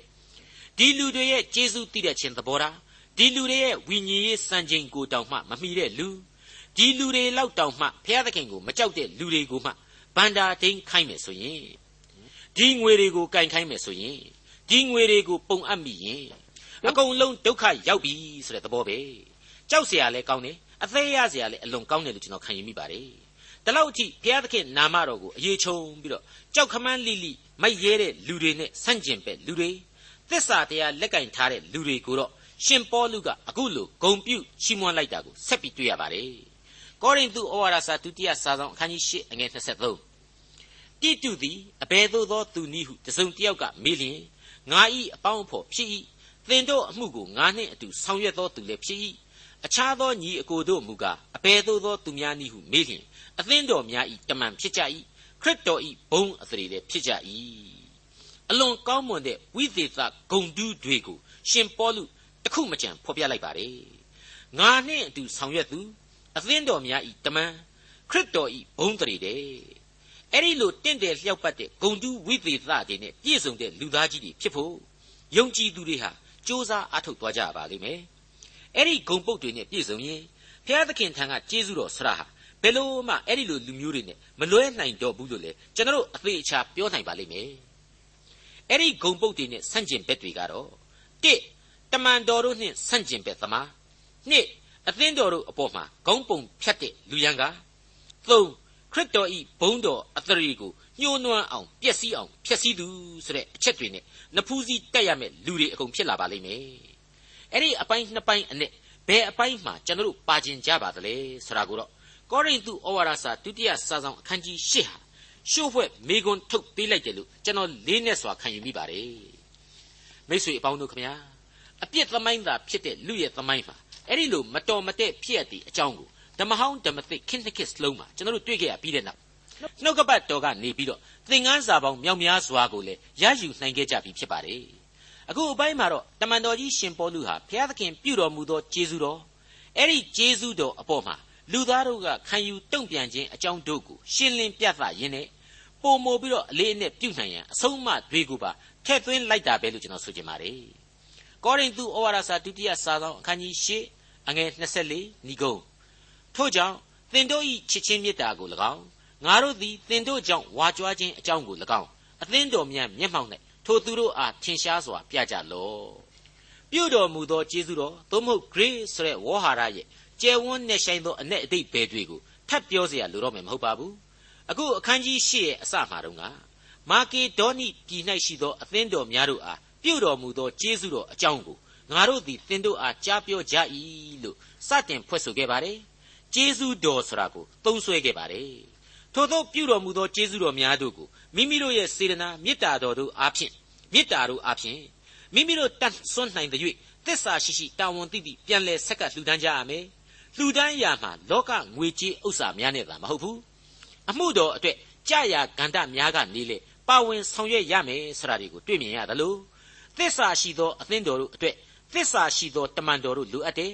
[0.77, 2.75] ဒီလူတွေရဲ့ကျေးဇူးတည်တဲ့ခြင်းသဘောထား
[3.17, 6.07] ဒီလူတွေရဲ့ဝိညာဉ်ရေးစံချိန်ကိုတောင်မှမမီတဲ့လူ
[6.77, 9.71] ဒီလူတွေလောက်တောင်မှဘုရားသခင်ကိုမကြောက်တဲ့လူတွေကိုမှ
[10.15, 11.63] ဗန္တာဒိန်ခိုင်းမယ်ဆိုရင်
[12.57, 14.19] ဒီငွေတွေကိုကင်ခိုင်းမယ်ဆိုရင်
[14.69, 16.25] ဒီငွေတွေကိုပုံအပ်မိရင်
[16.88, 18.14] အကုန်လုံးဒုက္ခရောက်ပြီ
[18.46, 18.98] ဆိုတဲ့သဘောပဲ
[19.70, 23.06] ကြောက်เสียရလဲကောင်းတယ်အသေးရเสียရလဲအလွန်ကောင်းတယ်လို့ကျွန်တော်ခံယူမိပါတယ်
[23.64, 26.22] ဒီလောက်အထိဘုရားသခင်နာမတော်ကိုအေးချုံပြီးတော့
[26.54, 29.70] ကြောက်ခမန်းလိလိမိုက်ရဲတဲ့လူတွေနဲ့ဆန့်ကျင်ပဲလူတွေ
[30.30, 32.30] သစ္စာတရားလက်ကင်ထားတဲ့လူတွေကိုတော့
[32.64, 36.30] ရှင်ပေါလုကအခုလိုဂုံပြုချီးမွမ်းလိုက်တာကိုဆက်ပြီးတွေ့ရပါတယ်
[37.02, 44.20] ကောရိန္သုဩဝါဒစာဒုတိယစာဆောင်အခန်းကြီး၈အငယ်23တိတုသည်အဘယ်သို့သောသူနည်းဟုတစုံတစ်ယောက်ကမေးလျင်
[44.70, 45.88] ငါဤအပေါင်းအဖော်ဖြစ်၏
[46.51, 48.99] သင်တို့အမှုကိုငါနှင့်အတူဆောင်ရွက်သောသူလည်းဖြစ်၏
[49.65, 53.03] အခြားသောညီအကိုတို့မူကားအဘယ်သို့သောသူများနည်းဟုမေးလျင်
[53.39, 54.81] အသင်းတော်များဤတမန်ဖြစ်ကြ၏
[55.41, 57.11] ခရစ်တော်ဤဘုံအသရေလည်းဖြစ်ကြ၏
[58.49, 59.99] အလွန်ကောင်းမွန်တဲ့ဝိသေသ
[60.31, 61.17] ဂုံတူးတွေကို
[61.49, 62.03] ရှင်ပေါလု
[62.43, 63.75] တခုမကြံဖော်ပြလိုက်ပါတယ်
[64.59, 65.79] ငါနှင့်အတူဆောင်ရွက်သူ
[66.37, 67.51] အသင်းတော်များဤတမန်
[68.11, 69.35] ခရစ်တော်ဤဘုံတရေတဲ့
[70.33, 74.75] အဲ့ဒီလိုတင့်တယ်လျှောက်ပတ်တဲ့ဂုံတူးဝိသေသတွေနဲ့ပြည့်စုံတဲ့လူသားကြီးတွေဖြစ်ဖို့
[75.37, 76.11] ယုံကြည်သူတွေဟာ
[76.47, 77.99] စ조사အားထုတ်သွားကြပါလိမ့်မယ်
[78.75, 80.21] အဲ့ဒီဂုံပုတ်တွေနဲ့ပြည့်စုံရင်
[80.65, 82.25] ဘုရားသခင်ထံကကျေးဇူးတော်ဆရာဟာ
[82.61, 87.49] ဘယ်လို့မှအဲ့ဒီလိုလူမျိုးတွေနဲ့မလွဲနိုင်တော့ဘူးလို့လေကျွန်တော်အသေးအချာပြောနိုင်ပါလိမ့်မယ်
[88.69, 90.69] အဲ့ဒီဂုံပုတ်တွေနဲ့ဆန့်ကျင်ဘက်တွေကတော့
[91.23, 91.39] တစ်
[91.91, 93.67] တမန်တော်တို့နှင့်ဆန့်ကျင်ဘက်သမား
[94.29, 94.45] နှစ်
[94.87, 97.43] အသင်းတော်တို့အပေါ်မှာဂုံပုံဖြတ်တဲ့လူရန်က
[98.29, 98.49] သုံး
[98.93, 102.87] ခရစ်တော်ဤဘုန်းတော်အသရေကိုညှိုးနွမ်းအောင်ပျက်စီးအောင်ဖျက်ဆီးသူ
[103.25, 104.03] ဆိုတဲ့အချက်တွေနဲ့
[104.35, 106.61] နဖူးစည်းတက်ရမယ့်လူတွေအကုန်ဖြစ်လာပါလိမ့်မယ်
[107.51, 108.71] အဲ့ဒီအပိုင်းနှစ်ပိုင်းအနက်
[109.07, 111.89] ဘယ်အပိုင်းမှာကျွန်တော်တို့ပါကျင်ကြပါသလဲဆိုတာကိုတော့
[112.31, 114.95] ကောရိန္သုဩဝါဒစာဒုတိယစာဆောင်အခန်းကြီး၈ဟာ
[115.51, 119.11] ရှို့ဖွဲ့မေကွန်ထုတ်ပေးလိုက်တယ်လို့ကျွန်တော်လေးနဲ့စွာခံယူမိပါတယ်
[120.29, 121.13] မိတ်ဆွေအပေါင်းတို့ခမညာ
[121.83, 123.75] အပြစ်သမိုင်းသာဖြစ်တဲ့လူရဲ့သမိုင်းမှာ
[124.07, 126.07] အဲ့ဒီလိုမတော်မတဲ့ဖြစ်ရတဲ့အကြောင်းကို
[126.39, 129.19] ဓမ္မဟောင်းဓမ္မသစ်ခင်းတစ်ခစ်စလုံးမှာကျွန်တော်တို့တွေ့ခဲ့ရပြီးတဲ့နောက်
[129.83, 134.63] နှုတ်ကပတ်တော်ကနေပြီးတော့သင်ငန်းစာပေါင်းမြောက်များစွာကိုလည်းရယူနိုင်ခဲ့ကြပြီဖြစ်ပါတယ်
[135.29, 139.19] အခုအပိုင်းမှာတော့တမန်တော်ကြီးရှင်ပေါလုဟာဘုရားသခင်ပြုတော်မူသောကျေးဇူးတော်
[139.77, 141.15] အဲ့ဒီကျေးဇူးတော်အပေါ်မှာ
[141.51, 145.27] လူသားတို့ကခံယူတုံ့ပြန်ခြင်းအကြောင်းတို့ကိုရှင်းလင်းပြသရင်းနဲ့
[145.81, 148.51] ပုံမိုပြီးတော့အလေးအနက်ပြုနိုင်ရန်အဆုံးအမတွေကိုပါ
[148.85, 150.59] ထည့်သွင်းလိုက်တာပဲလို့ကျွန်တော်ဆိုချင်ပါတယ်
[151.45, 153.69] ကောရိန္သုဩဝါဒစာဒုတိယစာဆောင်အခန်းကြီး၈
[154.29, 155.55] အငယ်24ဏီကုံ
[156.35, 156.75] ထို့ကြောင့်
[157.13, 158.81] သင်တို့၏ချစ်ချင်းမေတ္တာကို၎င်း
[159.24, 161.88] ငါတို့သည်သင်တို့ကြောင့်ဝါကြွားခြင်းအကြောင်းကို၎င်း
[162.22, 163.28] အသင်းတော်များမျက်မှောက်၌
[163.66, 165.86] ထိုသူတို့အားထင်ရှားစွာပြကြလော့
[166.70, 169.86] ပြုတော်မူသောကျေးဇူးတော်သို့မဟုတ် grace ဆိုတဲ့ဝေါ်ဟာရရဲ့
[170.20, 173.94] ကျယ်ဝန်းနဲ့ဆိုင်သောအ내အတိတ်ဘယ်တွေကိုထပ်ပြောเสียလိုတော့မယ်မဟုတ်ပါဘူး
[174.50, 176.22] အခုအခန်းကြီး၈ရဲ့အစမှာတော့က
[176.90, 181.56] မာကေဒေါနိပြည်၌ရှိသောအသင်းတော်များတို့အားပြုတော်မူသောကျေးဇူးတော်အကြောင်းကို
[181.92, 183.56] ငါတို့သည်သင်တို့အားကြားပြောကြ၏
[184.22, 184.36] လို့
[184.68, 185.78] စတင်ဖွင့်ဆိုခဲ့ပါတယ်
[186.34, 188.50] ကျေးဇူးတော်ဆိုတာကိုသုံးဆွဲခဲ့ပါတယ်
[189.13, 193.53] ထို့သောပြုတော်မူသောကျေးဇူးတော်များတို့ကိုမိမိတို့ရဲ့စေတနာမေတ္တာတော်တို့အားဖြင့်
[193.93, 194.79] မေတ္တာတို့အားဖြင့်
[195.33, 196.61] မိမိတို့တတ်ဆွမ်းနိုင်တဲ့၍
[197.05, 199.85] သစ္စာရှိရှိတာဝန်သိသိပြန်လဲဆက်ကလှူဒန်းကြရမယ်
[200.37, 203.39] လှူဒန်းရာမှာလောကငွေကြေးဥစ္စာများနဲ့သာမဟုတ်ဘူး
[204.09, 204.75] အမှုတော်အတွက်
[205.09, 209.37] ကြာရာဂန္ဓများကနေလေပါဝင်ဆောင်ရွက်ရမယ်ဆိုတာတွေကိုတွေ့မြင်ရတယ်လို့
[209.97, 211.55] သစ္စာရှိသောအသင်းတော်တို့အတွက်
[211.93, 213.73] သစ္စာရှိသောတမန်တော်တို့လိုအပ်တယ်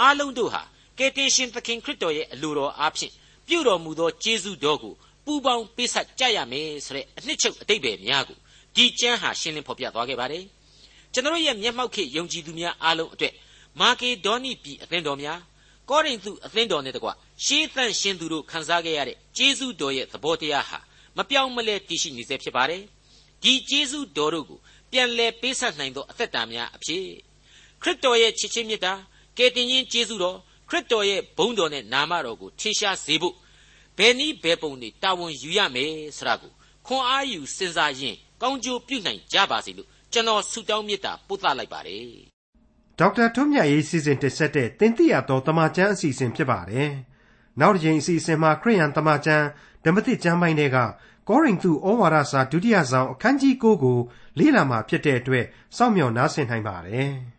[0.00, 0.62] အားလုံးတို့ဟာ
[0.98, 3.12] ကယ်တင်ရှင်သခင်ခရစ်တော်ရဲ့အလိုတော်အားဖြင့်
[3.48, 8.38] ပြုတော်မူသောကျေးဇူးတော်ကိုပူပေါင်းပေးဆက်ကြရမယ်ဆိုတဲ့အနှစ်ချုပ်အတိတ်ပဲများကို
[8.76, 10.44] ဒီကျမ်းဟာရှင်းလင်းဖော်ပြသွားခဲ့ပါတယ်
[11.12, 13.34] ကျွန်တော်ရဲ့မျက်မှောက်ခေယုံကြည်သူများအားလုံးအတွက်
[13.80, 15.40] မာကေဒေါနိပြည်အသင်းတော်များ
[15.90, 17.08] ကောရိန္သုအသင်းတော်နဲ့တကွ
[17.44, 20.78] ရှေးသန့်ရှင်သူတို့ခံစားခဲ့ရတဲ့ကျေးဇူးတော်ရဲ့သဘောတရားဟာ
[21.16, 22.82] မပြောင်းမလဲတည်ရှိနေစေဖြစ်ပါတယ်
[23.42, 24.58] ဒီကျေးဇူးတော်တို့ကို
[24.90, 27.02] ပြန်လဲပေးဆက်နိုင်သောအသက်တာများအဖြစ်
[27.82, 28.92] ခရစ်တော်ရဲ့ချစ်ချင်းမြတ်တာ
[29.38, 33.34] ကယ်တင်ရှင်ကျေးဇူးတော် ခရစ်တော်ရဲ့ဘုန်းတော်နဲ့နာမတော်ကိုထင်ရှားစေဖို့
[33.98, 36.52] ဘယ်နည်းဘယ်ပုံတွေတာဝန်ယူရမယ်ဆိုတာကို
[36.86, 42.06] ခွန်အားယူစဉ်းစားရင်ကောင်းကျိုးပြုနိုင်ကြပါစေလို့ကျွန်တော်ဆုတောင်းမေတ္တာပို့သလိုက်ပါတယ်
[42.98, 46.90] ဒေါက်တာထွန်းမြတ်ရေးစီစဉ်တင်ဆက်တဲ့တင်ပြတော်တမချန်းအစီအစဉ်ဖြစ်ပါတယ်
[47.60, 49.46] နောက်တစ်ချိန်အစီအစဉ်မှာခရိယန်တမချန်း
[49.84, 50.78] ဓမ္မသစ်ကျမ်းပိုင်းတွေက
[51.28, 53.98] ကောရိန္သုဩဝါဒစာဒုတိယဆောင်အခန်းကြီး9ကို
[54.38, 55.44] လေ့လာမှာဖြစ်တဲ့အတွက်
[55.76, 57.12] စောင့်မျှော်နားဆင်နိုင်ပါတယ်။